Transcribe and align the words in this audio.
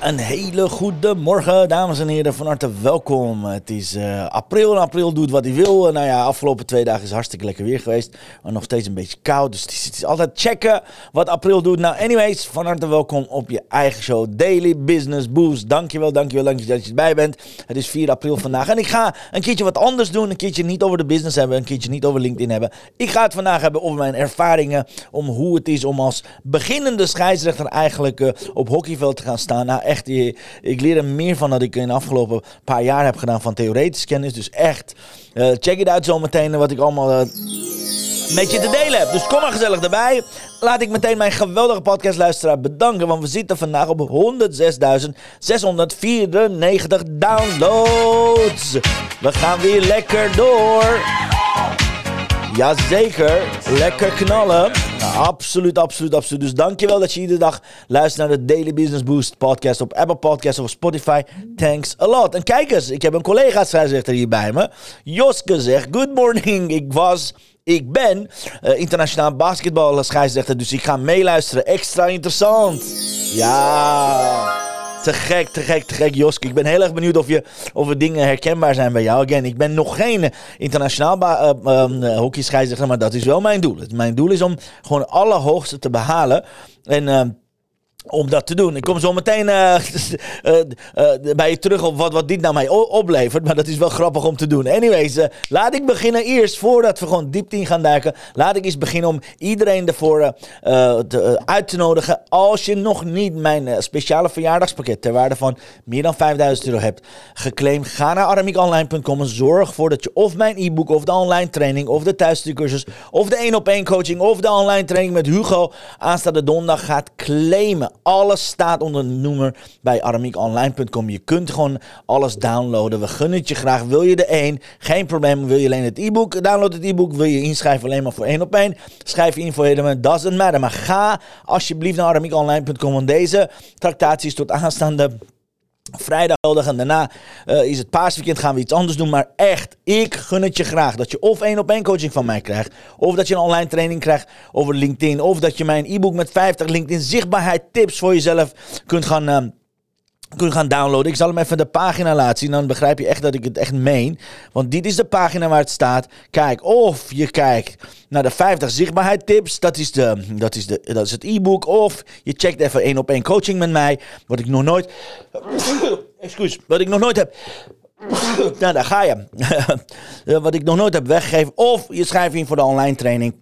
Een 0.00 0.18
hele 0.18 0.68
goede 0.68 1.14
morgen, 1.14 1.68
dames 1.68 1.98
en 1.98 2.08
heren. 2.08 2.34
Van 2.34 2.46
harte 2.46 2.70
welkom. 2.82 3.44
Het 3.44 3.70
is 3.70 3.94
eh, 3.94 4.26
april 4.26 4.74
en 4.74 4.80
april 4.80 5.12
doet 5.12 5.30
wat 5.30 5.44
hij 5.44 5.54
wil. 5.54 5.86
Uh, 5.86 5.92
nou 5.92 6.06
ja, 6.06 6.22
afgelopen 6.22 6.66
twee 6.66 6.84
dagen 6.84 7.02
is 7.02 7.10
hartstikke 7.10 7.44
lekker 7.44 7.64
weer 7.64 7.80
geweest. 7.80 8.16
Maar 8.42 8.52
nog 8.52 8.62
steeds 8.62 8.86
een 8.86 8.94
beetje 8.94 9.16
koud. 9.22 9.52
Dus 9.52 9.62
het 9.62 9.70
is, 9.72 10.04
altijd 10.04 10.30
checken 10.34 10.82
wat 11.12 11.28
april 11.28 11.62
doet. 11.62 11.78
Nou, 11.78 11.98
anyways, 11.98 12.46
van 12.46 12.66
harte 12.66 12.88
welkom 12.88 13.26
op 13.28 13.50
je 13.50 13.62
eigen 13.68 14.02
show. 14.02 14.26
Daily 14.30 14.78
Business 14.78 15.32
Boost. 15.32 15.68
Dankjewel, 15.68 16.12
dankjewel, 16.12 16.44
dankjewel 16.44 16.76
dat 16.76 16.84
je 16.84 16.90
erbij 16.90 17.14
bent. 17.14 17.36
Het 17.66 17.76
is 17.76 17.88
4 17.88 18.10
april 18.10 18.36
vandaag. 18.36 18.68
En 18.68 18.78
ik 18.78 18.86
ga 18.86 19.14
een 19.30 19.42
keertje 19.42 19.64
wat 19.64 19.78
anders 19.78 20.10
doen. 20.10 20.30
Een 20.30 20.36
keertje 20.36 20.64
niet 20.64 20.82
over 20.82 20.98
de 20.98 21.06
business 21.06 21.36
hebben. 21.36 21.56
Een 21.56 21.64
keertje 21.64 21.90
niet 21.90 22.04
over 22.04 22.20
LinkedIn 22.20 22.50
hebben. 22.50 22.70
Ik 22.96 23.10
ga 23.10 23.22
het 23.22 23.34
vandaag 23.34 23.60
hebben 23.60 23.82
over 23.82 23.98
mijn 23.98 24.14
ervaringen. 24.14 24.86
Om 25.10 25.26
hoe 25.26 25.54
het 25.54 25.68
is 25.68 25.84
om 25.84 26.00
als 26.00 26.22
beginnende 26.42 27.06
scheidsrechter 27.06 27.66
eigenlijk 27.66 28.20
uh, 28.20 28.30
op 28.54 28.68
hockeyveld 28.68 29.16
te 29.16 29.22
gaan 29.22 29.38
staan. 29.38 29.66
Nou, 29.66 29.82
echt, 29.90 30.08
ik 30.60 30.80
leer 30.80 30.96
er 30.96 31.04
meer 31.04 31.36
van 31.36 31.50
dat 31.50 31.62
ik 31.62 31.76
in 31.76 31.86
de 31.86 31.92
afgelopen 31.92 32.42
paar 32.64 32.82
jaar 32.82 33.04
heb 33.04 33.16
gedaan 33.16 33.40
van 33.40 33.54
theoretische 33.54 34.06
kennis. 34.06 34.32
Dus 34.32 34.50
echt, 34.50 34.94
uh, 35.34 35.50
check 35.58 35.78
het 35.78 35.88
uit 35.88 36.04
zometeen 36.04 36.58
wat 36.58 36.70
ik 36.70 36.78
allemaal 36.78 37.10
uh, 37.10 37.18
met 38.34 38.50
je 38.50 38.58
te 38.60 38.70
delen 38.82 38.98
heb. 38.98 39.12
Dus 39.12 39.26
kom 39.26 39.40
maar 39.40 39.52
gezellig 39.52 39.80
erbij. 39.80 40.22
Laat 40.60 40.82
ik 40.82 40.88
meteen 40.88 41.18
mijn 41.18 41.32
geweldige 41.32 41.80
podcastluisteraar 41.80 42.60
bedanken. 42.60 43.06
Want 43.06 43.22
we 43.22 43.28
zitten 43.28 43.56
vandaag 43.56 43.88
op 43.88 44.00
106.694 44.00 44.06
downloads. 47.10 48.72
We 49.20 49.32
gaan 49.32 49.60
weer 49.60 49.80
lekker 49.80 50.36
door. 50.36 50.98
Jazeker, 52.56 53.42
lekker 53.78 54.10
knallen. 54.10 54.89
Absoluut, 55.02 55.78
absoluut, 55.78 56.14
absoluut. 56.14 56.40
Dus 56.42 56.54
dankjewel 56.54 56.98
dat 56.98 57.12
je 57.12 57.20
iedere 57.20 57.38
dag 57.38 57.60
luistert 57.86 58.28
naar 58.28 58.38
de 58.38 58.44
Daily 58.44 58.72
Business 58.72 59.02
Boost 59.02 59.38
podcast 59.38 59.80
op 59.80 59.92
Apple 59.92 60.16
Podcasts 60.16 60.60
of 60.60 60.70
Spotify. 60.70 61.22
Thanks 61.56 61.94
a 62.00 62.06
lot. 62.06 62.34
En 62.34 62.42
kijk 62.42 62.70
eens, 62.70 62.90
ik 62.90 63.02
heb 63.02 63.14
een 63.14 63.22
collega 63.22 63.64
scheidsrechter 63.64 64.14
hier 64.14 64.28
bij 64.28 64.52
me. 64.52 64.70
Joske 65.04 65.60
zegt, 65.60 65.88
good 65.90 66.14
morning, 66.14 66.70
ik 66.70 66.92
was... 66.92 67.34
Ik 67.64 67.92
ben 67.92 68.30
uh, 68.62 68.78
internationaal 68.78 69.36
basketbal 69.36 70.04
scheidsrechter, 70.04 70.56
dus 70.56 70.72
ik 70.72 70.82
ga 70.82 70.96
meeluisteren. 70.96 71.66
Extra 71.66 72.06
interessant. 72.06 72.82
Ja. 73.34 74.69
Te 75.02 75.12
gek, 75.12 75.48
te 75.48 75.60
gek, 75.60 75.82
te 75.82 75.94
gek, 75.94 76.14
Joske. 76.14 76.48
Ik 76.48 76.54
ben 76.54 76.66
heel 76.66 76.82
erg 76.82 76.92
benieuwd 76.94 77.16
of, 77.16 77.28
je, 77.28 77.44
of 77.72 77.88
er 77.88 77.98
dingen 77.98 78.26
herkenbaar 78.26 78.74
zijn 78.74 78.92
bij 78.92 79.02
jou. 79.02 79.24
Again, 79.24 79.44
ik 79.44 79.56
ben 79.56 79.74
nog 79.74 79.96
geen 79.96 80.30
internationaal 80.58 81.18
uh, 81.22 81.50
uh, 81.64 82.18
hockey 82.18 82.42
scheidsrechter, 82.42 82.86
maar 82.86 82.98
dat 82.98 83.14
is 83.14 83.24
wel 83.24 83.40
mijn 83.40 83.60
doel. 83.60 83.76
Mijn 83.94 84.14
doel 84.14 84.30
is 84.30 84.42
om 84.42 84.56
gewoon 84.82 85.00
het 85.00 85.10
allerhoogste 85.10 85.78
te 85.78 85.90
behalen. 85.90 86.44
En 86.84 87.39
om 88.06 88.30
dat 88.30 88.46
te 88.46 88.54
doen. 88.54 88.76
Ik 88.76 88.82
kom 88.82 89.00
zo 89.00 89.12
meteen 89.12 89.46
uh, 89.46 89.74
uh, 90.42 90.54
uh, 90.54 91.34
bij 91.36 91.50
je 91.50 91.58
terug 91.58 91.82
op 91.82 91.96
wat, 91.96 92.12
wat 92.12 92.28
dit 92.28 92.40
nou 92.40 92.54
mij 92.54 92.68
oplevert. 92.68 93.44
Maar 93.44 93.54
dat 93.54 93.66
is 93.66 93.76
wel 93.76 93.88
grappig 93.88 94.24
om 94.24 94.36
te 94.36 94.46
doen. 94.46 94.68
Anyways, 94.68 95.18
laat 95.48 95.74
ik 95.74 95.86
beginnen 95.86 96.24
eerst, 96.24 96.58
voordat 96.58 96.98
we 96.98 97.06
gewoon 97.06 97.30
diepte 97.30 97.56
in 97.56 97.66
gaan 97.66 97.82
duiken. 97.82 98.14
Laat 98.34 98.56
ik 98.56 98.64
eens 98.64 98.78
beginnen 98.78 99.10
om 99.10 99.20
iedereen 99.38 99.86
ervoor 99.86 100.34
uit 101.44 101.68
te 101.68 101.76
nodigen. 101.76 102.20
Als 102.28 102.64
je 102.64 102.74
nog 102.74 103.04
niet 103.04 103.34
mijn 103.34 103.82
speciale 103.82 104.28
verjaardagspakket 104.28 105.02
ter 105.02 105.12
waarde 105.12 105.36
van 105.36 105.58
meer 105.84 106.02
dan 106.02 106.14
5000 106.14 106.66
euro 106.66 106.80
hebt 106.80 107.06
geclaimd. 107.34 107.86
Ga 107.86 108.14
naar 108.14 108.24
aramiekonline.com 108.24 109.20
en 109.20 109.26
zorg 109.26 109.68
ervoor 109.68 109.90
dat 109.90 110.04
je 110.04 110.10
of 110.14 110.36
mijn 110.36 110.56
e-book 110.58 110.88
of 110.88 111.04
de 111.04 111.12
online 111.12 111.50
training 111.50 111.88
of 111.88 112.02
de 112.02 112.14
thuisstudiecursus 112.14 112.86
of 113.10 113.28
de 113.28 113.36
1 113.36 113.54
op 113.54 113.68
1 113.68 113.84
coaching 113.84 114.20
of 114.20 114.40
de 114.40 114.50
online 114.50 114.84
training 114.84 115.14
met 115.14 115.26
Hugo 115.26 115.72
aanstaande 115.98 116.44
donderdag 116.44 116.84
gaat 116.84 117.10
claimen. 117.16 117.89
Alles 118.02 118.46
staat 118.46 118.82
onder 118.82 119.02
de 119.02 119.08
noemer 119.08 119.56
bij 119.80 120.02
aramiekonline.com. 120.02 121.10
Je 121.10 121.18
kunt 121.18 121.50
gewoon 121.50 121.78
alles 122.06 122.36
downloaden. 122.36 123.00
We 123.00 123.08
gunnen 123.08 123.38
het 123.38 123.48
je 123.48 123.54
graag. 123.54 123.82
Wil 123.82 124.02
je 124.02 124.16
de 124.16 124.24
één? 124.24 124.58
Geen 124.78 125.06
probleem. 125.06 125.46
Wil 125.46 125.56
je 125.56 125.66
alleen 125.66 125.84
het 125.84 125.98
e-book? 125.98 126.42
Download 126.42 126.72
het 126.72 126.84
e-book. 126.84 127.12
Wil 127.12 127.24
je 127.24 127.42
inschrijven 127.42 127.88
alleen 127.88 128.02
maar 128.02 128.12
voor 128.12 128.24
één 128.24 128.40
op 128.40 128.54
één? 128.54 128.76
Schrijf 129.04 129.34
je 129.34 129.40
in 129.40 129.52
voor 129.52 129.64
helemaal. 129.64 130.00
Doesn't 130.00 130.36
matter. 130.36 130.60
Maar 130.60 130.70
ga 130.70 131.20
alsjeblieft 131.44 131.96
naar 131.96 132.06
aramiekonline.com. 132.06 132.92
Want 132.92 133.06
deze 133.06 133.50
tractatie 133.78 134.28
is 134.28 134.34
tot 134.34 134.50
aanstaande 134.50 135.10
Vrijdag 135.98 136.66
en 136.66 136.76
daarna 136.76 137.10
uh, 137.46 137.64
is 137.64 137.78
het 137.78 137.90
paasweekend, 137.90 138.38
gaan 138.38 138.54
we 138.54 138.60
iets 138.60 138.72
anders 138.72 138.96
doen. 138.96 139.08
Maar 139.08 139.28
echt, 139.36 139.76
ik 139.84 140.14
gun 140.14 140.42
het 140.42 140.56
je 140.56 140.64
graag 140.64 140.96
dat 140.96 141.10
je 141.10 141.20
of 141.20 141.40
één 141.40 141.58
op 141.58 141.70
één 141.70 141.82
coaching 141.82 142.12
van 142.12 142.24
mij 142.24 142.40
krijgt. 142.40 142.74
Of 142.96 143.14
dat 143.14 143.28
je 143.28 143.34
een 143.34 143.40
online 143.40 143.66
training 143.66 144.00
krijgt 144.00 144.28
over 144.52 144.74
LinkedIn. 144.74 145.20
Of 145.20 145.40
dat 145.40 145.58
je 145.58 145.64
mijn 145.64 145.84
e-book 145.84 146.14
met 146.14 146.30
50 146.30 146.66
LinkedIn 146.66 147.00
zichtbaarheid 147.00 147.62
tips 147.72 147.98
voor 147.98 148.14
jezelf 148.14 148.52
kunt 148.86 149.04
gaan... 149.04 149.28
Uh, 149.28 149.36
kunt 150.36 150.52
gaan 150.52 150.68
downloaden. 150.68 151.10
Ik 151.10 151.16
zal 151.16 151.28
hem 151.28 151.38
even 151.38 151.56
de 151.56 151.66
pagina 151.66 152.14
laten 152.14 152.38
zien. 152.38 152.50
Dan 152.50 152.66
begrijp 152.66 152.98
je 152.98 153.06
echt 153.06 153.22
dat 153.22 153.34
ik 153.34 153.44
het 153.44 153.58
echt 153.58 153.72
meen. 153.72 154.18
Want 154.52 154.70
dit 154.70 154.86
is 154.86 154.96
de 154.96 155.04
pagina 155.04 155.48
waar 155.48 155.58
het 155.58 155.70
staat. 155.70 156.06
Kijk, 156.30 156.64
of 156.64 157.12
je 157.12 157.30
kijkt 157.30 157.84
naar 158.08 158.22
de 158.22 158.30
50 158.30 158.70
zichtbaarheid 158.70 159.26
tips. 159.26 159.60
Dat 159.60 159.76
is, 159.76 159.92
de, 159.92 160.24
dat 160.32 160.54
is, 160.54 160.66
de, 160.66 160.80
dat 160.82 161.06
is 161.06 161.10
het 161.10 161.24
e-book. 161.24 161.66
Of 161.66 162.02
je 162.22 162.34
checkt 162.36 162.60
even 162.60 162.82
één 162.82 162.98
op 162.98 163.10
één 163.10 163.22
coaching 163.22 163.58
met 163.58 163.70
mij. 163.70 164.00
Wat 164.26 164.38
ik 164.38 164.46
nog 164.46 164.62
nooit... 164.62 164.92
Excuus. 166.20 166.58
Wat 166.66 166.80
ik 166.80 166.88
nog 166.88 167.00
nooit 167.00 167.16
heb... 167.16 167.34
nou, 168.60 168.72
daar 168.72 168.84
ga 168.84 169.02
je. 169.02 169.24
wat 170.40 170.54
ik 170.54 170.62
nog 170.62 170.76
nooit 170.76 170.94
heb 170.94 171.06
weggegeven. 171.06 171.52
Of 171.54 171.86
je 171.88 172.04
schrijft 172.04 172.34
in 172.34 172.46
voor 172.46 172.56
de 172.56 172.64
online 172.64 172.96
training. 172.96 173.34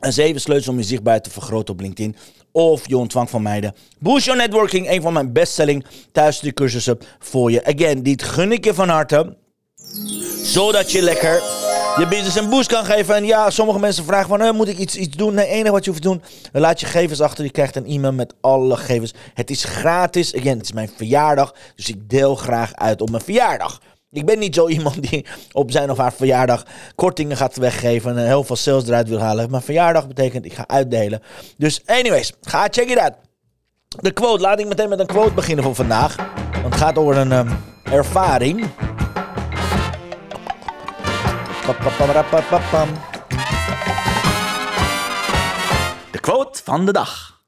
En 0.00 0.12
zeven 0.12 0.40
sleutels 0.40 0.68
om 0.68 0.76
je 0.76 0.84
zichtbaarheid 0.84 1.24
te 1.24 1.30
vergroten 1.30 1.74
op 1.74 1.80
LinkedIn. 1.80 2.16
Of 2.56 2.88
je 2.88 2.96
ontvangt 2.96 3.30
van 3.30 3.42
mij 3.42 3.72
Boost 3.98 4.24
Your 4.24 4.40
Networking. 4.40 4.90
Een 4.90 5.02
van 5.02 5.12
mijn 5.12 5.32
bestselling 5.32 5.86
cursussen 6.54 6.98
voor 7.18 7.50
je. 7.50 7.64
Again, 7.64 8.02
dit 8.02 8.22
gun 8.22 8.52
ik 8.52 8.64
je 8.64 8.74
van 8.74 8.88
harte. 8.88 9.36
Zodat 10.42 10.92
je 10.92 11.02
lekker 11.02 11.42
je 11.98 12.06
business 12.08 12.36
een 12.36 12.48
boost 12.48 12.68
kan 12.68 12.84
geven. 12.84 13.14
En 13.14 13.24
ja, 13.24 13.50
sommige 13.50 13.78
mensen 13.78 14.04
vragen 14.04 14.28
van, 14.28 14.40
eh, 14.40 14.52
moet 14.52 14.68
ik 14.68 14.78
iets, 14.78 14.96
iets 14.96 15.16
doen? 15.16 15.34
Nee, 15.34 15.46
enige 15.46 15.70
wat 15.70 15.84
je 15.84 15.90
hoeft 15.90 16.02
te 16.02 16.08
doen, 16.08 16.22
laat 16.52 16.80
je 16.80 16.86
gegevens 16.86 17.20
achter. 17.20 17.44
Je 17.44 17.50
krijgt 17.50 17.76
een 17.76 17.86
e-mail 17.86 18.12
met 18.12 18.34
alle 18.40 18.76
gegevens. 18.76 19.14
Het 19.34 19.50
is 19.50 19.64
gratis. 19.64 20.34
Again, 20.34 20.56
het 20.56 20.62
is 20.62 20.72
mijn 20.72 20.90
verjaardag. 20.96 21.54
Dus 21.76 21.88
ik 21.88 22.10
deel 22.10 22.34
graag 22.34 22.74
uit 22.74 23.00
op 23.00 23.10
mijn 23.10 23.22
verjaardag. 23.22 23.80
Ik 24.14 24.26
ben 24.26 24.38
niet 24.38 24.54
zo 24.54 24.68
iemand 24.76 25.10
die 25.10 25.26
op 25.52 25.70
zijn 25.70 25.90
of 25.90 25.98
haar 25.98 26.12
verjaardag 26.12 26.62
kortingen 26.94 27.36
gaat 27.36 27.56
weggeven 27.56 28.18
en 28.18 28.26
heel 28.26 28.44
veel 28.44 28.56
sales 28.56 28.86
eruit 28.86 29.08
wil 29.08 29.20
halen. 29.20 29.50
Mijn 29.50 29.62
verjaardag 29.62 30.06
betekent 30.06 30.44
ik 30.44 30.52
ga 30.52 30.66
uitdelen. 30.66 31.22
Dus 31.56 31.82
anyways, 31.86 32.32
ga 32.40 32.68
check 32.70 32.88
it 32.88 32.98
out. 32.98 33.14
De 33.88 34.12
quote, 34.12 34.40
laat 34.40 34.60
ik 34.60 34.66
meteen 34.66 34.88
met 34.88 34.98
een 34.98 35.06
quote 35.06 35.34
beginnen 35.34 35.64
voor 35.64 35.74
vandaag. 35.74 36.16
Want 36.52 36.64
het 36.64 36.74
gaat 36.74 36.98
over 36.98 37.16
een 37.16 37.32
um, 37.32 37.48
ervaring. 37.84 38.70
De 46.10 46.20
quote 46.20 46.62
van 46.64 46.86
de 46.86 46.92
dag. 46.92 47.42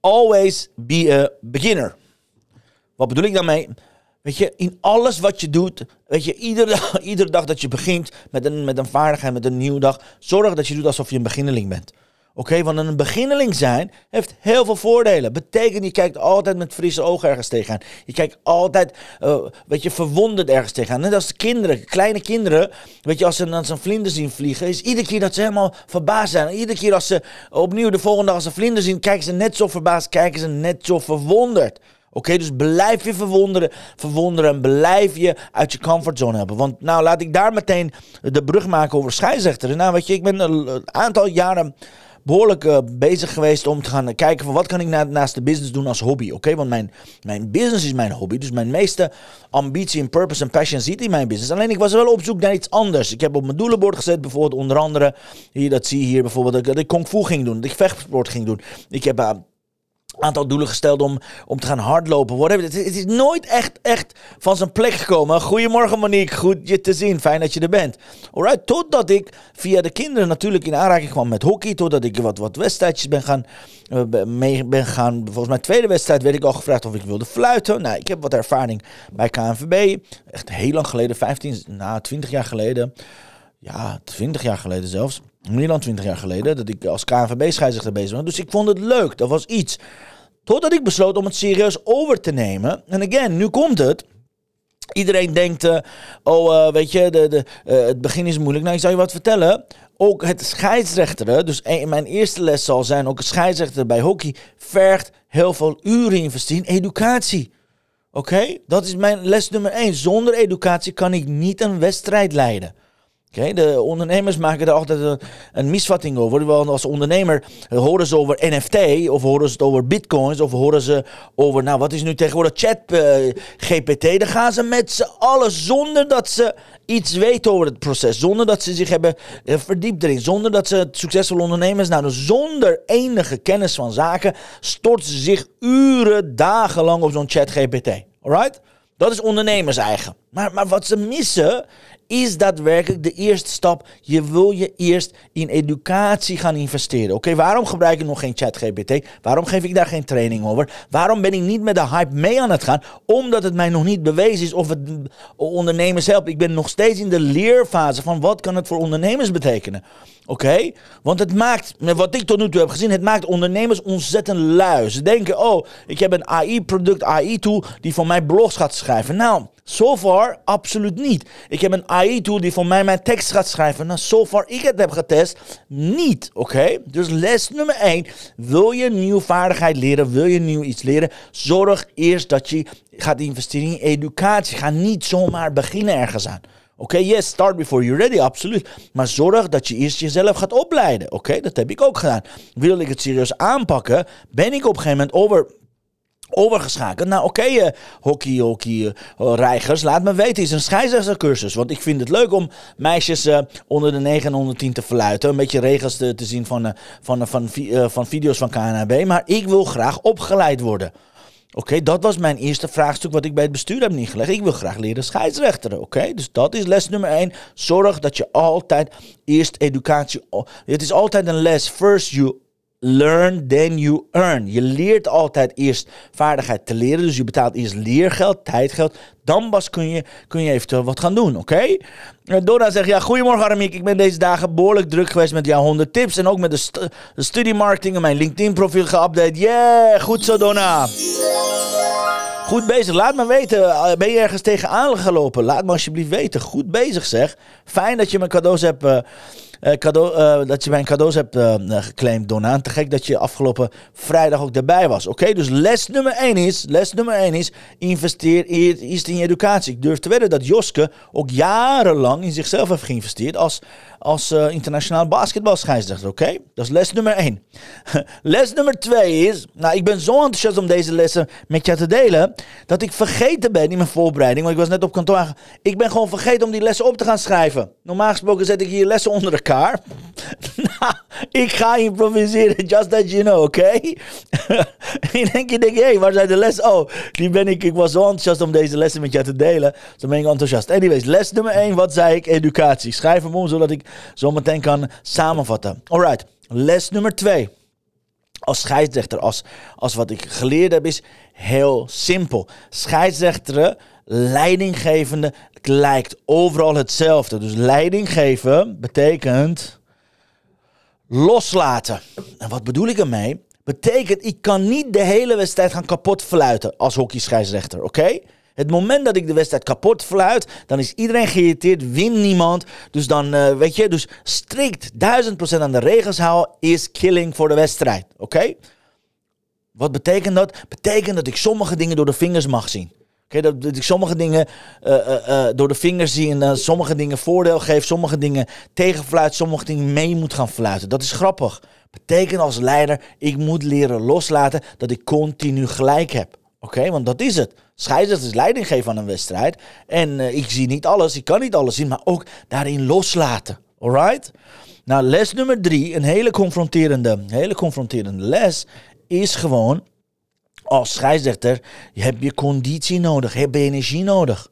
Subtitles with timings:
[0.00, 1.96] Always be a beginner.
[2.96, 3.68] Wat bedoel ik daarmee?
[4.28, 8.10] Weet je, in alles wat je doet, weet je, iedere, iedere dag dat je begint
[8.30, 11.16] met een, met een vaardigheid, met een nieuwe dag, zorg dat je doet alsof je
[11.16, 11.92] een beginneling bent.
[12.34, 15.32] Oké, want een beginneling zijn heeft heel veel voordelen.
[15.32, 17.80] Betekent, je kijkt altijd met frisse ogen ergens tegenaan.
[18.04, 21.00] Je kijkt altijd, uh, weet je, verwonderd ergens tegenaan.
[21.00, 22.70] Net als de kinderen, kleine kinderen,
[23.02, 25.74] weet je, als ze, als een vlinder zien vliegen, is iedere keer dat ze helemaal
[25.86, 26.54] verbaasd zijn.
[26.54, 29.56] Iedere keer als ze opnieuw de volgende dag als een vlinder zien, kijken ze net
[29.56, 31.78] zo verbaasd, kijken ze net zo verwonderd.
[32.10, 36.56] Oké, dus blijf je verwonderen, verwonderen en blijf je uit je comfortzone helpen.
[36.56, 39.74] Want nou, laat ik daar meteen de brug maken over scheidsrechters.
[39.74, 41.74] Nou, weet je, ik ben een aantal jaren
[42.28, 45.72] behoorlijk eh, bezig geweest om te gaan kijken van wat kan ik naast de business
[45.72, 46.30] doen als hobby.
[46.30, 46.90] Oké, want mijn,
[47.22, 48.38] mijn business is mijn hobby.
[48.38, 49.12] Dus mijn meeste
[49.50, 51.52] ambitie en purpose en passion zit in mijn business.
[51.52, 53.12] Alleen ik was wel op zoek naar iets anders.
[53.12, 55.14] Ik heb op mijn doelenbord gezet bijvoorbeeld onder andere,
[55.52, 58.28] hier dat zie je hier bijvoorbeeld, dat ik, kung fu ging doen, dat ik vechtsport
[58.28, 58.60] ging doen.
[58.88, 59.30] Ik heb uh,
[60.22, 62.36] aantal doelen gesteld om, om te gaan hardlopen.
[62.36, 62.64] Whatever.
[62.64, 65.40] Het, het is nooit echt, echt van zijn plek gekomen.
[65.40, 67.20] Goedemorgen Monique, goed je te zien.
[67.20, 67.96] Fijn dat je er bent.
[68.32, 71.74] Alright, totdat ik via de kinderen natuurlijk in aanraking kwam met hockey.
[71.74, 73.44] Totdat ik wat, wat wedstrijdjes ben gaan,
[73.92, 75.22] uh, mee ben gaan.
[75.24, 77.82] Volgens mijn tweede wedstrijd werd ik al gevraagd of ik wilde fluiten.
[77.82, 78.82] Nou, ik heb wat ervaring
[79.12, 79.96] bij KNVB.
[80.30, 82.94] Echt heel lang geleden, 15, nou 20 jaar geleden.
[83.58, 88.24] Ja, 20 jaar geleden zelfs dan 20 jaar geleden, dat ik als KNVB-scheidsrechter bezig was.
[88.24, 89.78] Dus ik vond het leuk, dat was iets.
[90.44, 92.82] Totdat ik besloot om het serieus over te nemen.
[92.86, 94.04] En again, nu komt het.
[94.92, 95.78] Iedereen denkt, uh,
[96.22, 98.64] oh, uh, weet je, de, de, uh, het begin is moeilijk.
[98.64, 99.64] Nou, ik zal je wat vertellen.
[99.96, 104.34] Ook het scheidsrechteren, dus een, mijn eerste les zal zijn, ook het scheidsrechter bij hockey,
[104.56, 107.52] vergt heel veel uren investeren in educatie.
[108.10, 109.94] Oké, dat is mijn les nummer 1.
[109.94, 112.74] Zonder educatie kan ik niet een wedstrijd leiden.
[113.32, 115.20] Okay, de ondernemers maken er altijd een,
[115.52, 116.44] een, misvatting over.
[116.44, 120.80] Want als ondernemer horen ze over NFT, of horen ze het over bitcoins, of horen
[120.80, 121.04] ze
[121.34, 124.18] over, nou wat is nu tegenwoordig chat uh, GPT.
[124.18, 126.54] Dan gaan ze met z'n allen zonder dat ze
[126.84, 128.18] iets weten over het proces.
[128.18, 129.14] Zonder dat ze zich hebben
[129.44, 130.20] uh, verdiept erin.
[130.20, 136.36] Zonder dat ze succesvolle ondernemers, nou zonder enige kennis van zaken, storten ze zich uren,
[136.36, 137.88] dagenlang op zo'n chat GPT.
[138.22, 138.60] Alright?
[138.96, 140.16] Dat is ondernemers eigen.
[140.30, 141.64] Maar, maar wat ze missen
[142.08, 143.88] is daadwerkelijk de eerste stap.
[144.00, 147.14] Je wil je eerst in educatie gaan investeren.
[147.14, 149.06] Oké, waarom gebruik ik nog geen ChatGPT?
[149.22, 150.86] Waarom geef ik daar geen training over?
[150.90, 152.82] Waarom ben ik niet met de hype mee aan het gaan?
[153.06, 154.78] Omdat het mij nog niet bewezen is of het
[155.36, 156.28] ondernemers helpt.
[156.28, 159.84] Ik ben nog steeds in de leerfase van wat kan het voor ondernemers betekenen.
[160.26, 160.70] Oké?
[161.02, 164.38] Want het maakt, met wat ik tot nu toe heb gezien, het maakt ondernemers ontzettend
[164.38, 164.90] lui.
[164.90, 169.16] Ze denken, oh, ik heb een AI-product, AI-tool die voor mij blogs gaat schrijven.
[169.16, 171.24] Nou, so far absoluut niet.
[171.48, 173.86] Ik heb een AI-tool die voor mij mijn tekst gaat schrijven.
[173.86, 176.30] Nou, so far ik het heb getest, niet.
[176.34, 176.78] Oké?
[176.84, 178.06] Dus les nummer 1.
[178.36, 180.12] Wil je een nieuwe vaardigheid leren?
[180.12, 181.10] Wil je nieuw iets leren?
[181.30, 182.66] Zorg eerst dat je
[182.96, 184.56] gaat investeren in educatie.
[184.56, 186.40] Ga niet zomaar beginnen ergens aan.
[186.80, 188.68] Oké, yes, start before you're ready, absoluut.
[188.92, 191.12] Maar zorg dat je eerst jezelf gaat opleiden.
[191.12, 192.20] Oké, dat heb ik ook gedaan.
[192.54, 195.46] Wil ik het serieus aanpakken, ben ik op een gegeven moment over
[196.30, 197.08] overgeschakeld.
[197.08, 197.68] Nou, oké, okay, uh,
[198.00, 200.42] hockey, hockey, uh, reigers, laat me weten.
[200.42, 201.54] is een scheidsrechtercursus.
[201.54, 204.82] Want ik vind het leuk om meisjes uh, onder de 9 en onder 10 te
[204.82, 205.30] fluiten.
[205.30, 207.48] Een beetje regels te, zien van, van, van,
[207.90, 209.04] van, video's van KNHB.
[209.04, 210.92] Maar ik wil graag opgeleid worden.
[211.54, 214.30] Oké, dat was mijn eerste vraagstuk wat ik bij het bestuur heb neergelegd.
[214.30, 215.80] Ik wil graag leren scheidsrechteren.
[215.80, 217.32] Oké, dus dat is les nummer één.
[217.54, 218.94] Zorg dat je altijd
[219.24, 220.20] eerst educatie.
[220.66, 221.68] Het is altijd een les.
[221.68, 222.36] First you
[222.80, 224.52] learn, then you earn.
[224.52, 227.04] Je leert altijd eerst vaardigheid te leren.
[227.04, 228.96] Dus je betaalt eerst leergeld, tijdgeld.
[229.24, 231.54] Dan pas kun je, kun je eventueel wat gaan doen, oké?
[231.54, 231.80] Okay?
[232.24, 233.74] Eh, Dora zegt, ja, goedemorgen Aramiek.
[233.74, 236.16] Ik ben deze dagen behoorlijk druk geweest met jouw 100 tips.
[236.16, 239.38] En ook met de, st de en mijn LinkedIn profiel geüpdate.
[239.38, 240.86] Yeah, goed zo Donna.
[242.46, 242.94] Goed bezig.
[242.94, 243.70] Laat me weten.
[243.70, 245.44] Eh, ben je ergens tegenaan gelopen?
[245.44, 246.40] Laat me alsjeblieft weten.
[246.40, 247.36] Goed bezig zeg.
[247.64, 248.84] Fijn dat je mijn cadeaus hebt...
[248.84, 248.98] Uh,
[249.60, 250.12] uh, cadeau,
[250.42, 252.60] uh, dat je mijn cadeaus hebt uh, geclaimd, Donna.
[252.60, 255.06] Te gek dat je afgelopen vrijdag ook erbij was.
[255.06, 259.72] Oké, dus les nummer 1 is, les nummer 1 is, investeer eerst in je educatie.
[259.72, 263.58] Ik durf te wedden dat Joske ook jarenlang in zichzelf heeft geïnvesteerd als
[263.98, 266.36] als internationaal basketbalscheidsrechter, oké?
[266.54, 267.42] Dat is les nummer 1.
[268.22, 271.86] les nummer 2 is, nou ik ben zo enthousiast om deze lessen met je te
[271.86, 272.34] delen,
[272.66, 275.32] dat ik vergeten ben in mijn voorbereiding, want ik was net op kantoor.
[275.62, 277.70] Ik ben gewoon vergeten om die lessen op te gaan schrijven.
[277.82, 279.32] Normaal gesproken zet ik hier lessen onder
[280.80, 280.94] nou,
[281.30, 283.60] ik ga improviseren, just that you know, oké?
[283.60, 283.98] Okay?
[285.20, 286.72] in één keer denk hé, hey, waar zijn de lessen?
[286.72, 289.74] Oh, die ben ik, ik was zo enthousiast om deze lessen met je te delen.
[289.96, 290.70] Zo ben ik enthousiast.
[290.70, 292.26] Anyways, les nummer 1, wat zei ik?
[292.26, 292.92] Educatie.
[292.92, 293.82] Schrijf hem om, zodat ik
[294.14, 295.82] zometeen kan samenvatten.
[295.84, 297.48] Alright, les nummer twee.
[298.48, 299.44] Als scheidsrechter, als,
[299.76, 301.02] als wat ik geleerd heb, is
[301.32, 302.48] heel simpel.
[302.68, 307.38] Scheidsrechteren, leidinggevende, lijkt overal hetzelfde.
[307.38, 309.80] Dus leiding geven betekent
[311.08, 312.00] loslaten.
[312.38, 313.46] En wat bedoel ik ermee?
[313.64, 318.18] Betekent, ik kan niet de hele wedstrijd gaan kapot fluiten als hockeyscheidsrechter, oké?
[318.58, 322.64] Het moment dat ik de wedstrijd kapot fluit, dan is iedereen geïrriteerd, wint niemand.
[322.90, 327.48] Dus dan, uh, weet je, dus strikt 1000% aan de regels houden is killing voor
[327.48, 328.06] de wedstrijd.
[328.16, 328.54] Oké?
[329.72, 330.56] Wat betekent dat?
[330.68, 332.92] Betekent dat ik sommige dingen door de vingers mag zien.
[333.24, 334.46] Oké, dat, ik sommige dingen
[334.86, 334.96] uh,
[335.28, 339.92] uh, door de vingers zie en sommige dingen voordeel geef, sommige dingen tegenfluit, sommige dingen
[339.92, 340.88] mee moet gaan fluiten.
[340.88, 341.62] Dat is grappig.
[341.90, 346.36] Betekent als leider, ik moet leren loslaten dat ik continu gelijk heb.
[346.60, 347.54] Oké, want dat is het.
[347.74, 349.62] Scheidsrechter is leiding geven aan een wedstrijd.
[349.86, 353.58] En ik zie niet alles, ik kan niet alles zien, maar ook daarin loslaten.
[353.78, 354.30] Alright?
[354.84, 358.66] Nou, les nummer drie, een hele confronterende, hele confronterende les,
[359.06, 359.82] is gewoon
[360.68, 361.60] als scheidsrechter
[361.94, 364.50] heb je conditie nodig, heb je energie nodig.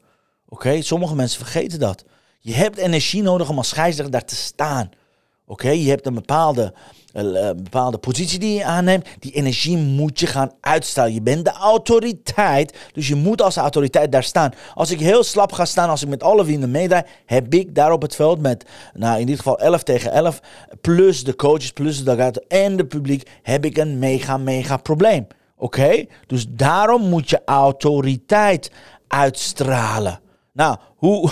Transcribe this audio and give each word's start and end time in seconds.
Oké, 0.49 0.81
sommige 0.81 1.15
mensen 1.15 1.39
vergeten 1.39 1.79
dat. 1.79 2.03
Je 2.39 2.53
hebt 2.53 2.77
energie 2.77 3.21
nodig 3.21 3.49
om 3.49 3.57
als 3.57 3.69
scheidsrechter 3.69 4.11
daar 4.11 4.25
te 4.25 4.35
staan. 4.35 4.89
Oké, 5.45 5.69
je 5.69 5.89
hebt 5.89 6.05
een 6.05 6.13
bepaalde, 6.13 6.73
uh, 7.25 7.47
bepaalde 7.47 7.97
positie 7.97 8.39
die 8.39 8.53
je 8.53 8.63
aanneemt. 8.63 9.07
Die 9.19 9.31
energie 9.31 9.77
moet 9.77 10.19
je 10.19 10.27
gaan 10.27 10.51
uitstralen. 10.61 11.13
Je 11.13 11.21
bent 11.21 11.45
de 11.45 11.51
autoriteit, 11.51 12.77
dus 12.93 13.07
je 13.07 13.15
moet 13.15 13.41
als 13.41 13.55
autoriteit 13.55 14.11
daar 14.11 14.23
staan. 14.23 14.53
Als 14.73 14.91
ik 14.91 14.99
heel 14.99 15.23
slap 15.23 15.51
ga 15.51 15.65
staan, 15.65 15.89
als 15.89 16.01
ik 16.01 16.09
met 16.09 16.23
alle 16.23 16.45
vrienden 16.45 16.71
meedraai, 16.71 17.03
heb 17.25 17.53
ik 17.53 17.75
daar 17.75 17.91
op 17.91 18.01
het 18.01 18.15
veld 18.15 18.41
met, 18.41 18.65
nou 18.93 19.19
in 19.19 19.25
dit 19.25 19.37
geval 19.37 19.59
11 19.59 19.83
tegen 19.83 20.11
11, 20.11 20.39
plus 20.81 21.23
de 21.23 21.35
coaches, 21.35 21.71
plus 21.71 21.97
de 21.97 22.03
dugout 22.03 22.45
en 22.47 22.77
de 22.77 22.85
publiek, 22.85 23.29
heb 23.43 23.65
ik 23.65 23.77
een 23.77 23.99
mega, 23.99 24.37
mega 24.37 24.77
probleem. 24.77 25.27
Oké? 25.57 26.05
Dus 26.27 26.45
daarom 26.49 27.09
moet 27.09 27.29
je 27.29 27.41
autoriteit 27.45 28.71
uitstralen. 29.07 30.19
Nou, 30.57 30.77
hoe, 31.03 31.29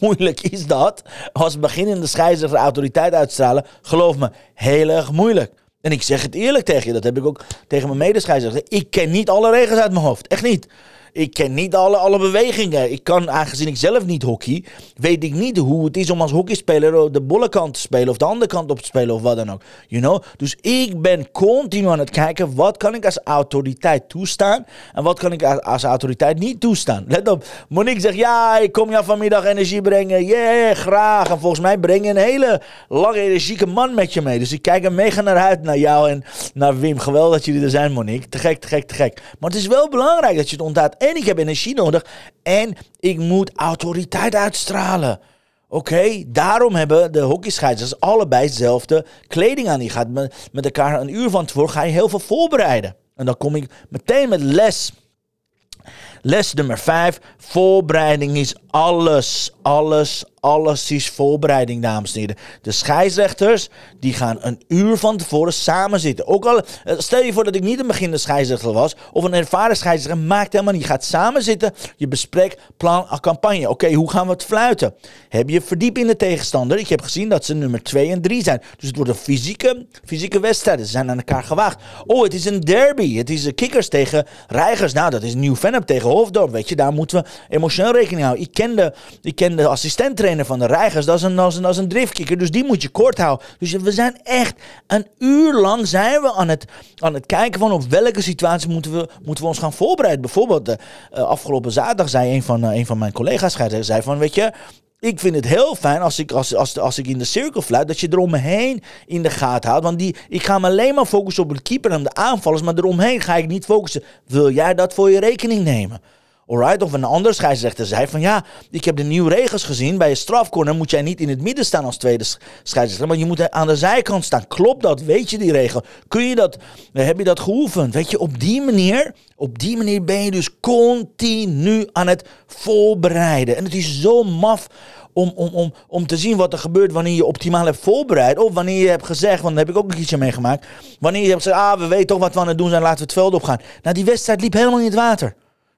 moeilijk 0.00 0.40
is 0.40 0.66
dat? 0.66 1.02
Als 1.32 1.58
beginnende 1.58 2.06
scheidsrechter 2.06 2.58
autoriteit 2.58 3.14
uitstralen, 3.14 3.64
geloof 3.82 4.16
me, 4.16 4.30
heel 4.54 4.88
erg 4.88 5.12
moeilijk. 5.12 5.52
En 5.80 5.92
ik 5.92 6.02
zeg 6.02 6.22
het 6.22 6.34
eerlijk 6.34 6.64
tegen 6.64 6.86
je, 6.86 6.92
dat 6.92 7.04
heb 7.04 7.16
ik 7.16 7.24
ook 7.24 7.44
tegen 7.66 7.86
mijn 7.86 7.98
medescheidsrechter. 7.98 8.62
Ik 8.68 8.90
ken 8.90 9.10
niet 9.10 9.30
alle 9.30 9.50
regels 9.50 9.78
uit 9.78 9.92
mijn 9.92 10.04
hoofd. 10.04 10.26
Echt 10.26 10.42
niet. 10.42 10.66
Ik 11.14 11.34
ken 11.34 11.54
niet 11.54 11.74
alle, 11.74 11.96
alle 11.96 12.18
bewegingen. 12.18 12.92
Ik 12.92 13.04
kan, 13.04 13.30
aangezien 13.30 13.66
ik 13.66 13.76
zelf 13.76 14.06
niet 14.06 14.22
hockey, 14.22 14.64
weet 14.96 15.24
ik 15.24 15.34
niet 15.34 15.56
hoe 15.56 15.84
het 15.84 15.96
is 15.96 16.10
om 16.10 16.20
als 16.20 16.30
hockeyspeler 16.30 17.12
de 17.12 17.20
bolle 17.20 17.48
kant 17.48 17.74
te 17.74 17.80
spelen 17.80 18.08
of 18.08 18.16
de 18.16 18.24
andere 18.24 18.46
kant 18.46 18.70
op 18.70 18.78
te 18.78 18.84
spelen 18.84 19.14
of 19.14 19.22
wat 19.22 19.36
dan 19.36 19.50
ook. 19.50 19.62
You 19.88 20.02
know? 20.02 20.22
Dus 20.36 20.56
ik 20.60 21.02
ben 21.02 21.30
continu 21.30 21.88
aan 21.88 21.98
het 21.98 22.10
kijken, 22.10 22.54
wat 22.54 22.76
kan 22.76 22.94
ik 22.94 23.04
als 23.04 23.18
autoriteit 23.24 24.08
toestaan 24.08 24.66
en 24.92 25.02
wat 25.02 25.18
kan 25.18 25.32
ik 25.32 25.42
als 25.42 25.82
autoriteit 25.82 26.38
niet 26.38 26.60
toestaan. 26.60 27.04
Let 27.14 27.28
op, 27.28 27.44
Monique 27.68 28.00
zegt, 28.00 28.16
ja, 28.16 28.58
ik 28.58 28.72
kom 28.72 28.90
jou 28.90 29.04
vanmiddag 29.04 29.44
energie 29.44 29.82
brengen. 29.82 30.24
Yeah, 30.24 30.76
graag. 30.76 31.30
En 31.30 31.40
volgens 31.40 31.60
mij 31.60 31.78
breng 31.78 32.04
je 32.04 32.10
een 32.10 32.16
hele 32.16 32.60
lange 32.88 33.20
energieke 33.20 33.66
man 33.66 33.94
met 33.94 34.12
je 34.12 34.22
mee. 34.22 34.38
Dus 34.38 34.52
ik 34.52 34.62
kijk 34.62 34.84
er 34.84 34.92
mega 34.92 35.20
naar 35.20 35.36
uit, 35.36 35.62
naar 35.62 35.78
jou 35.78 36.10
en 36.10 36.24
naar 36.54 36.80
Wim. 36.80 36.98
Geweldig 36.98 37.36
dat 37.36 37.44
jullie 37.44 37.62
er 37.62 37.70
zijn, 37.70 37.92
Monique. 37.92 38.28
Te 38.28 38.38
gek, 38.38 38.60
te 38.60 38.68
gek, 38.68 38.88
te 38.88 38.94
gek. 38.94 39.22
Maar 39.38 39.50
het 39.50 39.58
is 39.58 39.66
wel 39.66 39.88
belangrijk 39.88 40.36
dat 40.36 40.50
je 40.50 40.56
het 40.56 40.64
onthoudt 40.64 41.02
en 41.08 41.16
ik 41.16 41.24
heb 41.24 41.38
energie 41.38 41.74
nodig 41.74 42.06
en 42.42 42.76
ik 43.00 43.18
moet 43.18 43.50
autoriteit 43.54 44.34
uitstralen. 44.34 45.20
Oké, 45.68 46.22
daarom 46.26 46.74
hebben 46.74 47.12
de 47.12 47.20
hockeyscheidsers 47.20 48.00
allebei 48.00 48.46
dezelfde 48.46 49.06
kleding 49.26 49.68
aan. 49.68 49.80
Je 49.80 49.90
gaat 49.90 50.08
met, 50.08 50.34
met 50.52 50.64
elkaar 50.64 51.00
een 51.00 51.14
uur 51.14 51.30
van 51.30 51.44
tevoren 51.44 51.70
ga 51.70 51.82
je 51.82 51.92
heel 51.92 52.08
veel 52.08 52.18
voorbereiden. 52.18 52.96
En 53.16 53.24
dan 53.24 53.36
kom 53.36 53.54
ik 53.56 53.70
meteen 53.88 54.28
met 54.28 54.40
les. 54.40 54.92
Les 56.22 56.54
nummer 56.54 56.78
5. 56.78 57.20
Voorbereiding 57.36 58.36
is 58.36 58.54
alles, 58.74 59.52
alles, 59.62 60.24
alles 60.40 60.90
is 60.90 61.08
voorbereiding, 61.08 61.82
dames 61.82 62.14
en 62.14 62.20
heren. 62.20 62.36
De 62.62 62.72
scheidsrechters 62.72 63.68
die 64.00 64.12
gaan 64.12 64.36
een 64.40 64.62
uur 64.68 64.96
van 64.96 65.16
tevoren 65.16 65.52
samen 65.52 66.00
zitten. 66.00 66.26
Ook 66.26 66.46
al, 66.46 66.60
eh, 66.84 66.98
stel 66.98 67.22
je 67.22 67.32
voor 67.32 67.44
dat 67.44 67.54
ik 67.54 67.62
niet 67.62 67.80
een 67.80 67.86
beginnende 67.86 68.18
scheidsrechter 68.18 68.72
was, 68.72 68.96
of 69.12 69.24
een 69.24 69.34
ervaren 69.34 69.76
scheidsrechter, 69.76 70.22
maakt 70.22 70.52
helemaal 70.52 70.72
niet. 70.72 70.82
Je 70.82 70.88
gaat 70.88 71.04
samen 71.04 71.42
zitten, 71.42 71.74
je 71.96 72.08
bespreekt 72.08 72.60
plan, 72.76 73.06
campagne. 73.20 73.68
Oké, 73.68 73.92
hoe 73.92 74.10
gaan 74.10 74.26
we 74.26 74.32
het 74.32 74.44
fluiten? 74.44 74.94
Heb 75.28 75.48
je 75.48 75.60
verdiep 75.60 75.98
in 75.98 76.06
de 76.06 76.16
tegenstander? 76.16 76.78
Ik 76.78 76.88
heb 76.88 77.02
gezien 77.02 77.28
dat 77.28 77.44
ze 77.44 77.54
nummer 77.54 77.82
2 77.82 78.10
en 78.10 78.22
3 78.22 78.42
zijn. 78.42 78.62
Dus 78.76 78.86
het 78.86 78.96
wordt 78.96 79.10
een 79.10 79.16
fysieke, 79.16 79.86
fysieke 80.04 80.40
wedstrijd. 80.40 80.80
Ze 80.80 80.86
zijn 80.86 81.10
aan 81.10 81.16
elkaar 81.16 81.44
gewaagd. 81.44 81.82
Oh, 82.06 82.22
het 82.22 82.34
is 82.34 82.44
een 82.44 82.60
derby. 82.60 83.16
Het 83.16 83.30
is 83.30 83.54
kikkers 83.54 83.88
tegen 83.88 84.26
reigers. 84.48 84.92
Nou, 84.92 85.10
dat 85.10 85.22
is 85.22 85.34
Nieuw-Vennep 85.34 85.84
tegen 85.84 86.08
Hoofddorp. 86.08 86.50
Weet 86.50 86.68
je, 86.68 86.76
daar 86.76 86.92
moeten 86.92 87.22
we 87.22 87.28
emotioneel 87.48 87.92
rekening 87.92 88.22
houden. 88.22 88.44
Ik 88.44 88.52
ik 89.22 89.34
ken 89.34 89.56
de 89.56 89.66
assistenttrainer 89.66 90.44
van 90.44 90.58
de 90.58 90.66
reigers. 90.66 91.06
Dat 91.06 91.16
is, 91.16 91.22
een, 91.22 91.38
een, 91.38 91.78
een 91.78 91.88
driftkikker. 91.88 92.38
Dus 92.38 92.50
die 92.50 92.64
moet 92.64 92.82
je 92.82 92.88
kort 92.88 93.18
houden. 93.18 93.46
Dus 93.58 93.72
we 93.72 93.92
zijn 93.92 94.20
echt 94.22 94.54
een 94.86 95.06
uur 95.18 95.54
lang 95.54 95.86
zijn 95.86 96.20
we 96.20 96.32
aan 96.32 96.48
het, 96.48 96.64
aan 96.98 97.14
het 97.14 97.26
kijken 97.26 97.60
van 97.60 97.72
op 97.72 97.82
welke 97.82 98.22
situatie 98.22 98.68
moeten 98.68 98.92
we, 98.92 99.08
moeten 99.22 99.44
we 99.44 99.50
ons 99.50 99.58
gaan 99.58 99.72
voorbereiden. 99.72 100.22
Bijvoorbeeld 100.22 100.66
de 100.66 100.78
uh, 101.14 101.22
afgelopen 101.22 101.72
zaterdag 101.72 102.08
zei 102.08 102.34
een 102.34 102.42
van, 102.42 102.64
uh, 102.64 102.76
een 102.76 102.86
van 102.86 102.98
mijn 102.98 103.12
collega's, 103.12 103.56
zei 103.80 104.02
van 104.02 104.18
weet 104.18 104.34
je, 104.34 104.52
ik 105.04 105.20
vind 105.20 105.34
het 105.34 105.46
heel 105.46 105.74
fijn 105.74 106.00
als 106.00 106.18
ik, 106.18 106.32
als, 106.32 106.54
als, 106.54 106.78
als 106.78 106.98
ik 106.98 107.06
in 107.06 107.18
de 107.18 107.24
cirkel 107.24 107.62
fluit, 107.62 107.88
dat 107.88 108.00
je 108.00 108.08
eromheen 108.10 108.82
in 109.06 109.22
de 109.22 109.30
gaten 109.30 109.70
houdt. 109.70 109.84
Want 109.84 109.98
die, 109.98 110.16
ik 110.28 110.42
ga 110.42 110.58
me 110.58 110.66
alleen 110.66 110.94
maar 110.94 111.06
focussen 111.06 111.42
op 111.42 111.54
de 111.54 111.62
keeper 111.62 111.90
en 111.90 112.02
de 112.02 112.14
aanvallers, 112.14 112.62
maar 112.62 112.74
eromheen 112.74 113.20
ga 113.20 113.36
ik 113.36 113.46
niet 113.46 113.64
focussen. 113.64 114.02
Wil 114.26 114.50
jij 114.50 114.74
dat 114.74 114.94
voor 114.94 115.10
je 115.10 115.20
rekening 115.20 115.64
nemen? 115.64 116.00
Alright, 116.46 116.82
of 116.82 116.92
een 116.92 117.04
andere 117.04 117.34
scheidsrechter 117.34 117.86
zei 117.86 118.06
van 118.06 118.20
ja, 118.20 118.44
ik 118.70 118.84
heb 118.84 118.96
de 118.96 119.02
nieuwe 119.02 119.34
regels 119.34 119.64
gezien. 119.64 119.98
Bij 119.98 120.10
een 120.10 120.16
strafcorner 120.16 120.74
moet 120.74 120.90
jij 120.90 121.02
niet 121.02 121.20
in 121.20 121.28
het 121.28 121.42
midden 121.42 121.64
staan 121.64 121.84
als 121.84 121.96
tweede 121.96 122.24
scheidsrechter, 122.62 123.08
maar 123.08 123.16
je 123.16 123.26
moet 123.26 123.50
aan 123.50 123.66
de 123.66 123.76
zijkant 123.76 124.24
staan. 124.24 124.46
Klopt 124.46 124.82
dat? 124.82 125.00
Weet 125.00 125.30
je 125.30 125.38
die 125.38 125.52
regel? 125.52 125.82
Kun 126.08 126.28
je 126.28 126.34
dat, 126.34 126.58
heb 126.92 127.18
je 127.18 127.24
dat 127.24 127.40
geoefend? 127.40 127.94
Weet 127.94 128.10
je, 128.10 128.18
op 128.18 128.40
die 128.40 128.62
manier, 128.62 129.14
op 129.36 129.58
die 129.58 129.76
manier 129.76 130.04
ben 130.04 130.24
je 130.24 130.30
dus 130.30 130.60
continu 130.60 131.88
aan 131.92 132.06
het 132.06 132.28
voorbereiden. 132.46 133.56
En 133.56 133.64
het 133.64 133.74
is 133.74 134.00
zo 134.00 134.22
maf 134.22 134.66
om, 135.12 135.32
om, 135.34 135.48
om, 135.54 135.72
om 135.88 136.06
te 136.06 136.16
zien 136.16 136.36
wat 136.36 136.52
er 136.52 136.58
gebeurt 136.58 136.92
wanneer 136.92 137.14
je 137.14 137.24
optimaal 137.24 137.64
hebt 137.64 137.78
voorbereid. 137.78 138.38
Of 138.38 138.52
wanneer 138.52 138.82
je 138.82 138.88
hebt 138.88 139.06
gezegd, 139.06 139.42
want 139.42 139.56
daar 139.56 139.64
heb 139.64 139.74
ik 139.74 139.82
ook 139.82 139.90
een 139.90 139.96
keertje 139.96 140.18
meegemaakt. 140.18 140.66
Wanneer 141.00 141.22
je 141.22 141.28
hebt 141.28 141.42
gezegd, 141.42 141.60
ah, 141.60 141.78
we 141.78 141.86
weten 141.86 142.06
toch 142.06 142.18
wat 142.18 142.34
we 142.34 142.40
aan 142.40 142.48
het 142.48 142.58
doen 142.58 142.70
zijn, 142.70 142.82
laten 142.82 142.98
we 142.98 143.02
het 143.04 143.12
veld 143.12 143.34
opgaan. 143.34 143.60
Nou, 143.82 143.94
die 143.94 144.04
wedstrijd 144.04 144.40
liep 144.40 144.52
helemaal 144.52 144.78
in 144.78 144.84
het 144.84 144.94
water. 144.94 145.34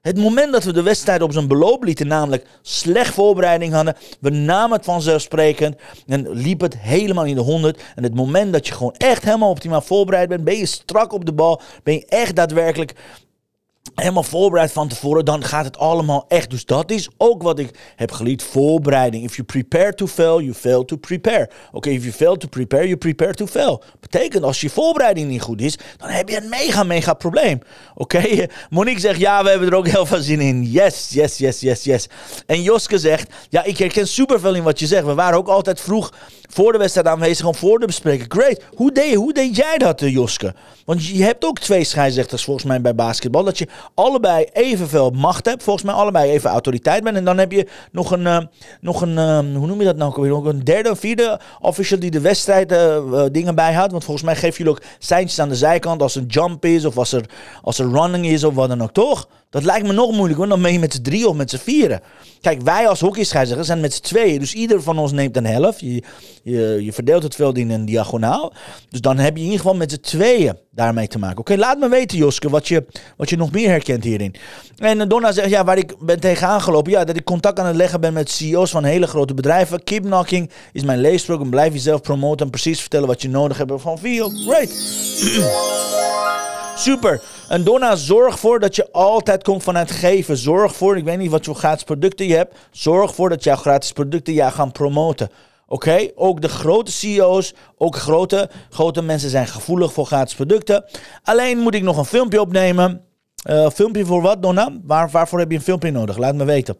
Het 0.07 0.17
moment 0.17 0.51
dat 0.51 0.63
we 0.63 0.73
de 0.73 0.81
wedstrijd 0.81 1.21
op 1.21 1.31
zijn 1.31 1.47
beloop 1.47 1.83
lieten, 1.83 2.07
namelijk 2.07 2.45
slecht 2.61 3.13
voorbereiding 3.13 3.73
hadden, 3.73 3.95
we 4.19 4.29
namen 4.29 4.77
het 4.77 4.85
vanzelfsprekend 4.85 5.75
en 6.07 6.29
liep 6.29 6.61
het 6.61 6.77
helemaal 6.77 7.25
in 7.25 7.35
de 7.35 7.41
honderd. 7.41 7.81
En 7.95 8.03
het 8.03 8.15
moment 8.15 8.53
dat 8.53 8.67
je 8.67 8.73
gewoon 8.73 8.95
echt 8.97 9.23
helemaal 9.23 9.49
optimaal 9.49 9.81
voorbereid 9.81 10.29
bent, 10.29 10.43
ben 10.43 10.57
je 10.57 10.65
strak 10.65 11.13
op 11.13 11.25
de 11.25 11.33
bal, 11.33 11.61
ben 11.83 11.93
je 11.93 12.05
echt 12.05 12.35
daadwerkelijk 12.35 12.93
helemaal 14.01 14.23
voorbereid 14.23 14.71
van 14.71 14.87
tevoren, 14.87 15.25
dan 15.25 15.43
gaat 15.43 15.65
het 15.65 15.77
allemaal 15.77 16.25
echt. 16.27 16.49
Dus 16.49 16.65
dat 16.65 16.91
is 16.91 17.09
ook 17.17 17.43
wat 17.43 17.59
ik 17.59 17.93
heb 17.95 18.11
geleerd, 18.11 18.43
voorbereiding. 18.43 19.23
If 19.23 19.35
you 19.35 19.47
prepare 19.47 19.93
to 19.93 20.07
fail, 20.07 20.41
you 20.41 20.53
fail 20.53 20.85
to 20.85 20.95
prepare. 20.95 21.49
Oké, 21.71 21.89
if 21.89 22.01
you 22.01 22.13
fail 22.13 22.37
to 22.37 22.47
prepare, 22.47 22.83
you 22.83 22.97
prepare 22.97 23.33
to 23.33 23.47
fail. 23.47 23.83
Betekent, 23.99 24.43
als 24.43 24.61
je 24.61 24.69
voorbereiding 24.69 25.29
niet 25.29 25.41
goed 25.41 25.61
is, 25.61 25.77
dan 25.97 26.09
heb 26.09 26.29
je 26.29 26.37
een 26.37 26.49
mega, 26.49 26.83
mega 26.83 27.13
probleem. 27.13 27.59
Oké, 27.95 28.45
Monique 28.69 28.99
zegt, 28.99 29.19
ja, 29.19 29.43
we 29.43 29.49
hebben 29.49 29.67
er 29.67 29.75
ook 29.75 29.87
heel 29.87 30.05
veel 30.05 30.21
zin 30.21 30.39
in. 30.39 30.63
Yes, 30.63 31.09
yes, 31.09 31.37
yes, 31.37 31.59
yes, 31.59 31.83
yes. 31.83 32.07
En 32.45 32.61
Joske 32.61 32.99
zegt, 32.99 33.33
ja, 33.49 33.63
ik 33.63 33.77
herken 33.77 34.07
superveel 34.07 34.55
in 34.55 34.63
wat 34.63 34.79
je 34.79 34.87
zegt. 34.87 35.05
We 35.05 35.13
waren 35.13 35.37
ook 35.37 35.47
altijd 35.47 35.81
vroeg 35.81 36.13
voor 36.47 36.71
de 36.71 36.77
wedstrijd 36.77 37.07
aanwezig, 37.07 37.37
gewoon 37.37 37.55
voor 37.55 37.79
de 37.79 37.85
bespreking. 37.85 38.33
Great. 38.33 38.61
Hoe 38.75 38.91
deed, 38.91 39.15
hoe 39.15 39.33
deed 39.33 39.55
jij 39.55 39.77
dat, 39.77 40.01
eh, 40.01 40.13
Joske? 40.13 40.53
Want 40.85 41.05
je 41.05 41.23
hebt 41.23 41.45
ook 41.45 41.59
twee 41.59 41.83
scheidsrechters 41.83 42.43
volgens 42.43 42.65
mij 42.65 42.81
bij 42.81 42.95
basketbal. 42.95 43.43
Dat 43.43 43.57
je 43.57 43.67
allebei 43.93 44.45
evenveel 44.53 45.09
macht 45.09 45.45
hebt. 45.45 45.63
Volgens 45.63 45.85
mij 45.85 45.95
allebei 45.95 46.31
even 46.31 46.49
autoriteit 46.49 47.03
bent. 47.03 47.17
En 47.17 47.25
dan 47.25 47.37
heb 47.37 47.51
je 47.51 47.67
nog 47.91 48.11
een, 48.11 48.21
uh, 48.21 48.39
nog 48.81 49.01
een 49.01 49.17
uh, 49.17 49.39
hoe 49.39 49.67
noem 49.67 49.79
je 49.79 49.85
dat 49.85 49.95
nou? 49.95 50.27
Nog 50.27 50.45
een 50.45 50.63
derde 50.63 50.91
of 50.91 50.99
vierde 50.99 51.39
official 51.59 51.99
die 51.99 52.11
de 52.11 52.21
wedstrijd 52.21 52.71
uh, 52.71 53.23
dingen 53.31 53.55
bijhoudt. 53.55 53.91
Want 53.91 54.03
volgens 54.03 54.25
mij 54.25 54.35
geven 54.35 54.57
jullie 54.57 54.71
ook 54.71 54.81
seintjes 54.99 55.39
aan 55.39 55.49
de 55.49 55.55
zijkant 55.55 56.01
als 56.01 56.15
een 56.15 56.25
jump 56.25 56.65
is 56.65 56.85
of 56.85 56.97
als 56.97 57.11
er, 57.11 57.25
als 57.61 57.79
er 57.79 57.91
running 57.91 58.25
is 58.25 58.43
of 58.43 58.53
wat 58.53 58.69
dan 58.69 58.81
ook, 58.81 58.93
toch? 58.93 59.27
Dat 59.49 59.63
lijkt 59.63 59.87
me 59.87 59.93
nog 59.93 60.11
moeilijk, 60.11 60.37
want 60.37 60.49
dan 60.49 60.61
ben 60.61 60.73
je 60.73 60.79
met 60.79 60.93
z'n 60.93 61.01
drie 61.01 61.27
of 61.27 61.35
met 61.35 61.49
z'n 61.49 61.57
vieren. 61.57 62.01
Kijk, 62.41 62.61
wij 62.61 62.87
als 62.87 62.99
hockeyscheidsrechters 62.99 63.67
zijn 63.67 63.79
met 63.79 63.93
z'n 63.93 64.01
tweeën. 64.01 64.39
Dus 64.39 64.53
ieder 64.53 64.81
van 64.81 64.97
ons 64.97 65.11
neemt 65.11 65.37
een 65.37 65.45
helft. 65.45 65.79
Je, 65.79 66.03
je, 66.43 66.83
je 66.83 66.93
verdeelt 66.93 67.23
het 67.23 67.35
veld 67.35 67.57
in 67.57 67.69
een 67.69 67.85
diagonaal. 67.85 68.53
Dus 68.89 69.01
dan 69.01 69.17
heb 69.17 69.33
je 69.33 69.39
in 69.39 69.49
ieder 69.49 69.59
geval 69.59 69.75
met 69.75 69.91
z'n 69.91 69.99
tweeën 69.99 70.57
daarmee 70.71 71.07
te 71.07 71.19
maken. 71.19 71.37
Oké, 71.37 71.55
laat 71.55 71.79
me 71.79 71.89
weten, 71.89 72.17
Joske, 72.17 72.49
wat 72.49 72.67
je, 72.67 72.85
wat 73.17 73.29
je 73.29 73.37
nog 73.37 73.51
meer 73.51 73.69
herkent 73.69 74.03
hierin. 74.03 74.35
En 74.77 75.07
Donna 75.07 75.31
zegt, 75.31 75.49
ja, 75.49 75.63
waar 75.63 75.77
ik 75.77 75.95
ben 75.99 76.19
tegenaan 76.19 76.61
gelopen. 76.61 76.91
Ja, 76.91 77.03
dat 77.03 77.15
ik 77.15 77.23
contact 77.23 77.59
aan 77.59 77.65
het 77.65 77.75
leggen 77.75 78.01
ben 78.01 78.13
met 78.13 78.29
CEO's 78.29 78.71
van 78.71 78.83
hele 78.83 79.07
grote 79.07 79.33
bedrijven. 79.33 79.83
Keep 79.83 80.03
knocking 80.03 80.49
is 80.71 80.83
mijn 80.83 80.99
leesprook. 80.99 81.41
En 81.41 81.49
blijf 81.49 81.73
jezelf 81.73 82.01
promoten 82.01 82.45
en 82.45 82.51
precies 82.51 82.79
vertellen 82.79 83.07
wat 83.07 83.21
je 83.21 83.29
nodig 83.29 83.57
hebt 83.57 83.71
van 83.75 83.99
feel 83.99 84.29
great. 84.29 84.69
Super. 86.87 87.21
En 87.47 87.63
Donna, 87.63 87.95
zorg 87.95 88.39
voor 88.39 88.59
dat 88.59 88.75
je 88.75 88.91
altijd 88.91 89.43
komt 89.43 89.63
vanuit 89.63 89.91
geven. 89.91 90.37
Zorg 90.37 90.75
voor, 90.75 90.97
ik 90.97 91.03
weet 91.03 91.17
niet 91.17 91.31
wat 91.31 91.45
voor 91.45 91.55
gratis 91.55 91.83
producten 91.83 92.27
je 92.27 92.35
hebt. 92.35 92.55
Zorg 92.71 93.15
voor 93.15 93.29
dat 93.29 93.43
jouw 93.43 93.55
gratis 93.55 93.91
producten 93.91 94.33
jij 94.33 94.51
gaan 94.51 94.71
promoten. 94.71 95.29
Oké, 95.67 96.11
ook 96.15 96.41
de 96.41 96.49
grote 96.49 96.91
CEO's, 96.91 97.53
ook 97.77 97.95
grote, 97.95 98.49
grote 98.69 99.01
mensen 99.01 99.29
zijn 99.29 99.47
gevoelig 99.47 99.93
voor 99.93 100.05
gratis 100.05 100.35
producten. 100.35 100.85
Alleen 101.23 101.57
moet 101.57 101.73
ik 101.73 101.83
nog 101.83 101.97
een 101.97 102.05
filmpje 102.05 102.41
opnemen. 102.41 103.01
Uh, 103.49 103.69
filmpje 103.69 104.05
voor 104.05 104.21
wat, 104.21 104.41
Donna? 104.41 104.69
Waar, 104.83 105.09
waarvoor 105.09 105.39
heb 105.39 105.49
je 105.51 105.57
een 105.57 105.63
filmpje 105.63 105.91
nodig? 105.91 106.17
Laat 106.17 106.35
me 106.35 106.45
weten. 106.45 106.77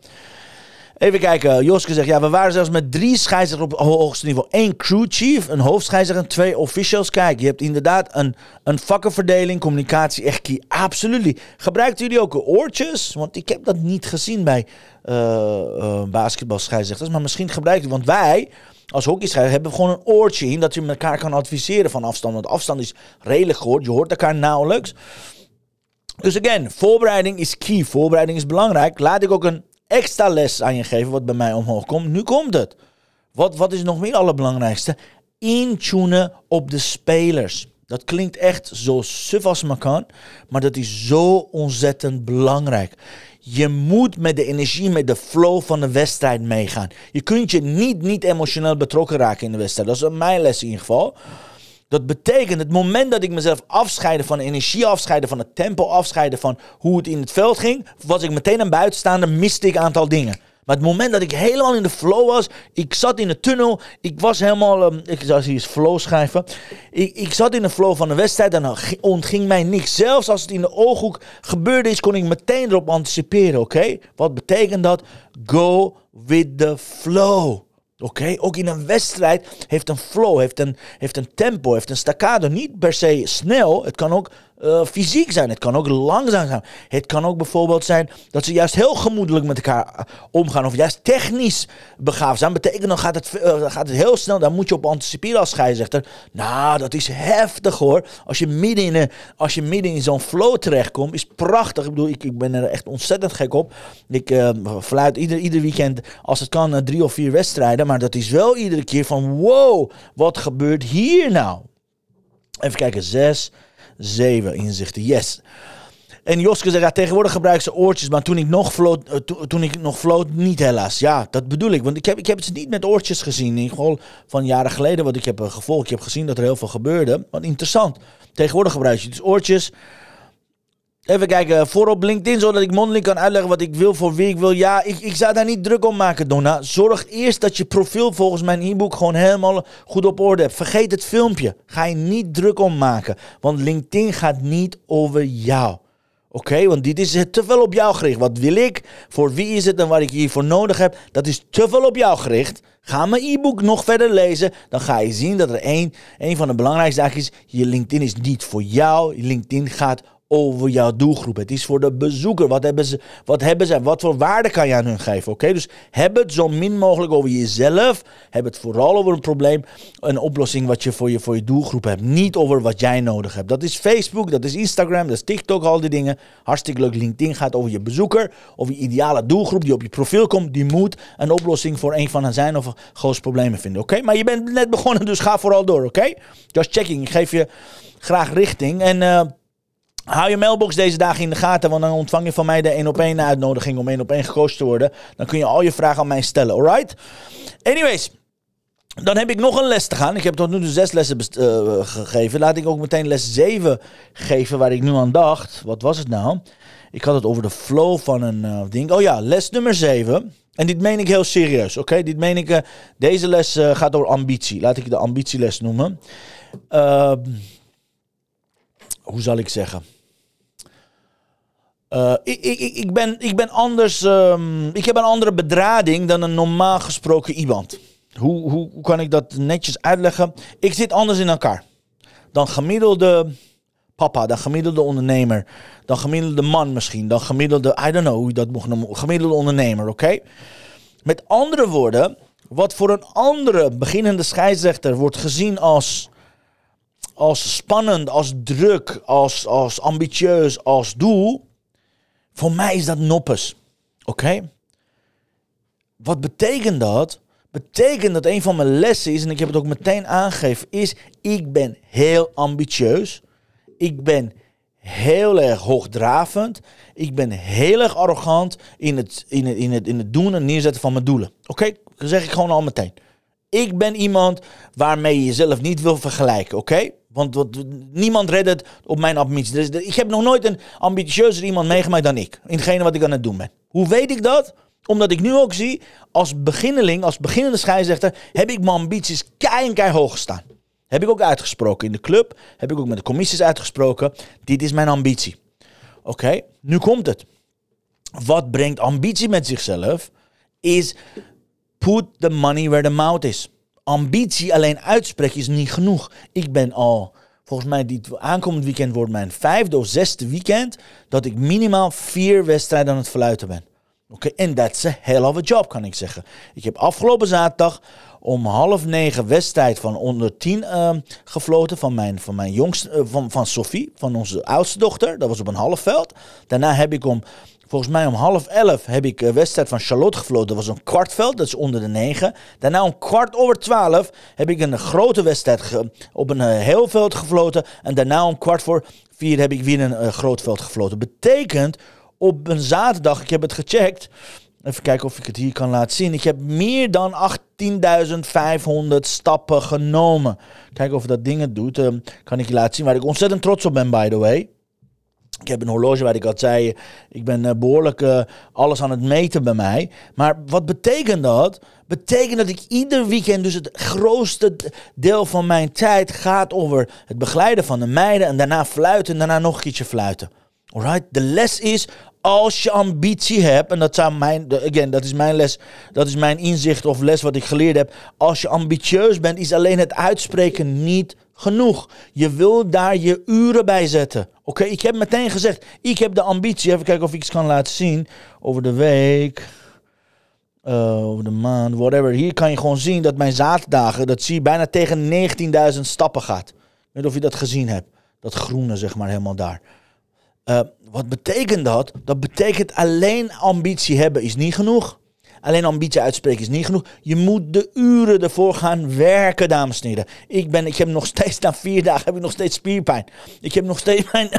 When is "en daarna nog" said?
369.13-369.55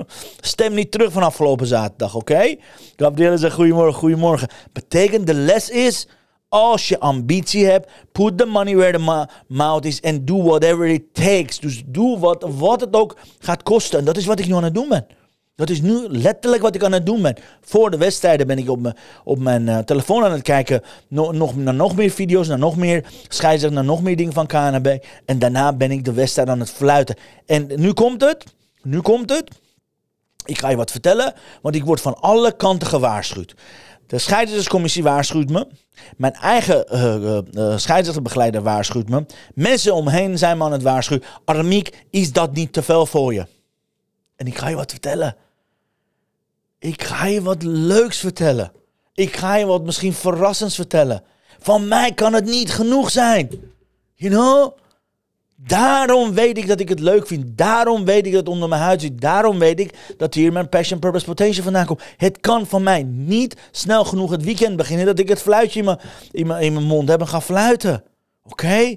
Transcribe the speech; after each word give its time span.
stem 0.40 0.74
niet 0.74 0.90
terug 0.90 1.12
van 1.12 1.22
afgelopen 1.22 1.66
zaterdag, 1.66 2.14
oké? 2.14 2.32
Okay? 2.32 2.58
Gabrielle 2.96 3.36
zegt 3.36 3.54
goedemorgen, 3.54 3.94
goedemorgen. 3.94 4.48
Betekent 4.72 5.26
de 5.26 5.34
les 5.34 5.70
is, 5.70 6.08
als 6.48 6.88
je 6.88 7.00
ambitie 7.00 7.66
hebt, 7.66 7.90
put 8.12 8.38
the 8.38 8.46
money 8.46 8.76
where 8.76 8.98
the 8.98 9.26
mouth 9.48 9.84
is 9.84 10.02
and 10.02 10.26
do 10.26 10.42
whatever 10.42 10.86
it 10.86 11.02
takes. 11.12 11.60
Dus 11.60 11.82
doe 11.86 12.18
wat, 12.18 12.46
wat 12.58 12.80
het 12.80 12.94
ook 12.94 13.16
gaat 13.38 13.62
kosten. 13.62 13.98
En 13.98 14.04
dat 14.04 14.16
is 14.16 14.26
wat 14.26 14.38
ik 14.38 14.46
nu 14.46 14.54
aan 14.54 14.64
het 14.64 14.74
doen 14.74 14.88
ben. 14.88 15.06
Dat 15.54 15.70
is 15.70 15.80
nu 15.80 16.08
letterlijk 16.08 16.62
wat 16.62 16.74
ik 16.74 16.84
aan 16.84 16.92
het 16.92 17.06
doen 17.06 17.22
ben. 17.22 17.36
Voor 17.60 17.90
de 17.90 17.96
wedstrijden 17.96 18.46
ben 18.46 18.58
ik 18.58 18.70
op 18.70 18.80
mijn, 18.80 18.96
op 19.24 19.38
mijn 19.38 19.66
uh, 19.66 19.78
telefoon 19.78 20.24
aan 20.24 20.32
het 20.32 20.42
kijken. 20.42 20.82
No, 21.08 21.30
nog, 21.30 21.56
naar 21.56 21.74
nog 21.74 21.96
meer 21.96 22.10
video's, 22.10 22.48
naar 22.48 22.58
nog 22.58 22.76
meer 22.76 23.04
scheidsrechter, 23.28 23.72
naar 23.72 23.84
nog 23.84 24.02
meer 24.02 24.16
dingen 24.16 24.32
van 24.32 24.46
KNB. 24.46 24.98
En 25.26 25.38
daarna 25.38 25.72
ben 25.72 25.90
ik 25.90 26.04
de 26.04 26.12
wedstrijd 26.12 26.48
aan 26.48 26.60
het 26.60 26.70
fluiten. 26.70 27.16
En 27.46 27.70
nu 27.76 27.92
komt 27.92 28.20
het. 28.20 28.44
Nu 28.82 29.00
komt 29.00 29.30
het. 29.30 29.60
Ik 30.44 30.58
ga 30.58 30.68
je 30.68 30.76
wat 30.76 30.90
vertellen, 30.90 31.34
want 31.62 31.74
ik 31.74 31.84
word 31.84 32.00
van 32.00 32.14
alle 32.20 32.56
kanten 32.56 32.88
gewaarschuwd. 32.88 33.54
De 34.06 34.18
scheidsrechterscommissie 34.18 35.02
waarschuwt 35.02 35.50
me. 35.50 35.66
Mijn 36.16 36.32
eigen 36.32 36.84
uh, 36.92 37.38
uh, 37.52 37.78
scheidsrechterbegeleider 37.78 38.62
waarschuwt 38.62 39.08
me. 39.08 39.26
Mensen 39.54 39.94
omheen 39.94 40.38
zijn 40.38 40.58
me 40.58 40.64
aan 40.64 40.72
het 40.72 40.82
waarschuwen. 40.82 41.24
Aramiek, 41.44 42.04
is 42.10 42.32
dat 42.32 42.54
niet 42.54 42.72
te 42.72 42.82
veel 42.82 43.06
voor 43.06 43.34
je? 43.34 43.46
En 44.36 44.46
ik 44.46 44.58
ga 44.58 44.68
je 44.68 44.76
wat 44.76 44.90
vertellen. 44.90 45.36
Ik 46.78 47.02
ga 47.02 47.26
je 47.26 47.42
wat 47.42 47.62
leuks 47.62 48.18
vertellen. 48.18 48.72
Ik 49.14 49.36
ga 49.36 49.56
je 49.56 49.66
wat 49.66 49.84
misschien 49.84 50.12
verrassends 50.12 50.74
vertellen. 50.74 51.22
Van 51.58 51.88
mij 51.88 52.12
kan 52.12 52.32
het 52.32 52.44
niet 52.44 52.72
genoeg 52.72 53.10
zijn. 53.10 53.50
You 54.14 54.32
know? 54.32 54.76
Daarom 55.66 56.34
weet 56.34 56.58
ik 56.58 56.66
dat 56.66 56.80
ik 56.80 56.88
het 56.88 57.00
leuk 57.00 57.26
vind. 57.26 57.44
Daarom 57.58 58.04
weet 58.04 58.26
ik 58.26 58.32
dat 58.32 58.40
het 58.40 58.48
onder 58.48 58.68
mijn 58.68 58.80
huid 58.80 59.00
zit. 59.00 59.20
Daarom 59.20 59.58
weet 59.58 59.80
ik 59.80 60.14
dat 60.16 60.34
hier 60.34 60.52
mijn 60.52 60.68
passion, 60.68 60.98
purpose, 60.98 61.24
potential 61.24 61.64
vandaan 61.64 61.86
komt. 61.86 62.02
Het 62.16 62.40
kan 62.40 62.66
van 62.66 62.82
mij 62.82 63.02
niet 63.02 63.56
snel 63.70 64.04
genoeg 64.04 64.30
het 64.30 64.44
weekend 64.44 64.76
beginnen 64.76 65.06
dat 65.06 65.18
ik 65.18 65.28
het 65.28 65.42
fluitje 65.42 65.78
in 65.78 65.84
mijn, 66.46 66.60
in 66.62 66.72
mijn, 66.72 66.84
mond 66.84 67.08
heb 67.08 67.20
en 67.20 67.28
ga 67.28 67.40
fluiten. 67.40 68.04
Oké? 68.42 68.96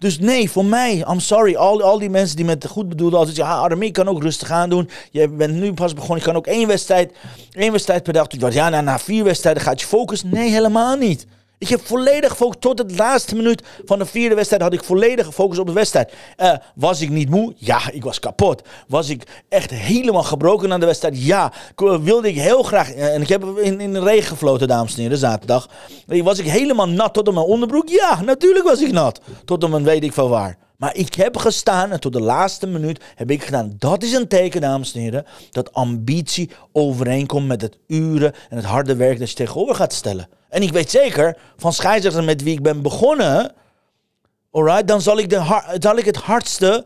Dus 0.00 0.18
nee, 0.18 0.50
voor 0.50 0.64
mij, 0.64 1.04
I'm 1.08 1.20
sorry, 1.20 1.56
al, 1.56 1.82
al 1.82 1.98
die 1.98 2.10
mensen 2.10 2.36
die 2.36 2.44
met 2.44 2.66
goed 2.66 2.88
bedoelden 2.88 3.18
altijd 3.18 3.36
zeggen, 3.36 3.54
ja, 3.54 3.60
Armin 3.60 3.92
kan 3.92 4.08
ook 4.08 4.22
rustig 4.22 4.50
aan 4.50 4.70
doen. 4.70 4.88
Je 5.10 5.28
bent 5.28 5.54
nu 5.54 5.72
pas 5.72 5.94
begonnen, 5.94 6.18
je 6.18 6.24
kan 6.24 6.36
ook 6.36 6.46
één 6.46 6.66
wedstrijd, 6.66 7.12
één 7.52 7.72
wedstrijd 7.72 8.02
per 8.02 8.12
dag. 8.12 8.26
Dacht 8.26 8.54
ja, 8.54 8.68
na, 8.68 8.80
na 8.80 8.98
vier 8.98 9.24
wedstrijden 9.24 9.62
gaat 9.62 9.80
je 9.80 9.86
focussen. 9.86 10.28
Nee, 10.32 10.50
helemaal 10.50 10.96
niet. 10.96 11.26
Ik 11.60 11.68
heb 11.68 11.86
volledig 11.86 12.30
gefocust. 12.30 12.60
Tot 12.60 12.78
het 12.78 12.98
laatste 12.98 13.36
minuut 13.36 13.62
van 13.84 13.98
de 13.98 14.06
vierde 14.06 14.34
wedstrijd 14.34 14.62
had 14.62 14.72
ik 14.72 14.84
volledig 14.84 15.26
gefocust 15.26 15.60
op 15.60 15.66
de 15.66 15.72
wedstrijd. 15.72 16.12
Uh, 16.38 16.54
was 16.74 17.00
ik 17.00 17.10
niet 17.10 17.30
moe? 17.30 17.54
Ja, 17.56 17.80
ik 17.92 18.04
was 18.04 18.18
kapot. 18.18 18.62
Was 18.88 19.08
ik 19.08 19.22
echt 19.48 19.70
helemaal 19.70 20.22
gebroken 20.22 20.72
aan 20.72 20.80
de 20.80 20.86
wedstrijd? 20.86 21.24
Ja. 21.24 21.52
Wilde 21.76 22.28
ik 22.28 22.36
heel 22.36 22.62
graag. 22.62 22.94
Uh, 22.94 23.14
en 23.14 23.22
ik 23.22 23.28
heb 23.28 23.44
in, 23.44 23.80
in 23.80 23.92
de 23.92 24.00
regen 24.00 24.28
gefloten, 24.28 24.68
dames 24.68 24.94
en 24.94 25.00
heren, 25.00 25.18
zaterdag. 25.18 25.68
Was 26.06 26.38
ik 26.38 26.46
helemaal 26.46 26.88
nat 26.88 27.14
tot 27.14 27.28
op 27.28 27.34
mijn 27.34 27.46
onderbroek? 27.46 27.88
Ja, 27.88 28.20
natuurlijk 28.22 28.64
was 28.64 28.82
ik 28.82 28.92
nat. 28.92 29.20
Tot 29.44 29.64
op 29.64 29.70
mijn 29.70 29.84
weet 29.84 30.04
ik 30.04 30.12
veel 30.12 30.28
waar. 30.28 30.58
Maar 30.76 30.96
ik 30.96 31.14
heb 31.14 31.36
gestaan 31.36 31.90
en 31.90 32.00
tot 32.00 32.12
de 32.12 32.20
laatste 32.20 32.66
minuut 32.66 33.00
heb 33.14 33.30
ik 33.30 33.44
gedaan. 33.44 33.74
Dat 33.78 34.02
is 34.02 34.12
een 34.12 34.28
teken, 34.28 34.60
dames 34.60 34.94
en 34.94 35.00
heren, 35.00 35.26
dat 35.50 35.72
ambitie 35.72 36.50
overeenkomt 36.72 37.46
met 37.46 37.62
het 37.62 37.78
uren 37.86 38.32
en 38.48 38.56
het 38.56 38.66
harde 38.66 38.96
werk 38.96 39.18
dat 39.18 39.28
je 39.28 39.36
tegenover 39.36 39.74
gaat 39.74 39.92
stellen. 39.92 40.28
En 40.50 40.62
ik 40.62 40.72
weet 40.72 40.90
zeker, 40.90 41.36
van 41.56 41.72
scheidsrechter 41.72 42.24
met 42.24 42.42
wie 42.42 42.52
ik 42.52 42.62
ben 42.62 42.82
begonnen, 42.82 43.52
alright, 44.50 44.88
dan 44.88 45.00
zal 45.00 45.18
ik, 45.18 45.30
de, 45.30 45.76
zal 45.78 45.96
ik 45.96 46.04
het 46.04 46.16
hardste 46.16 46.84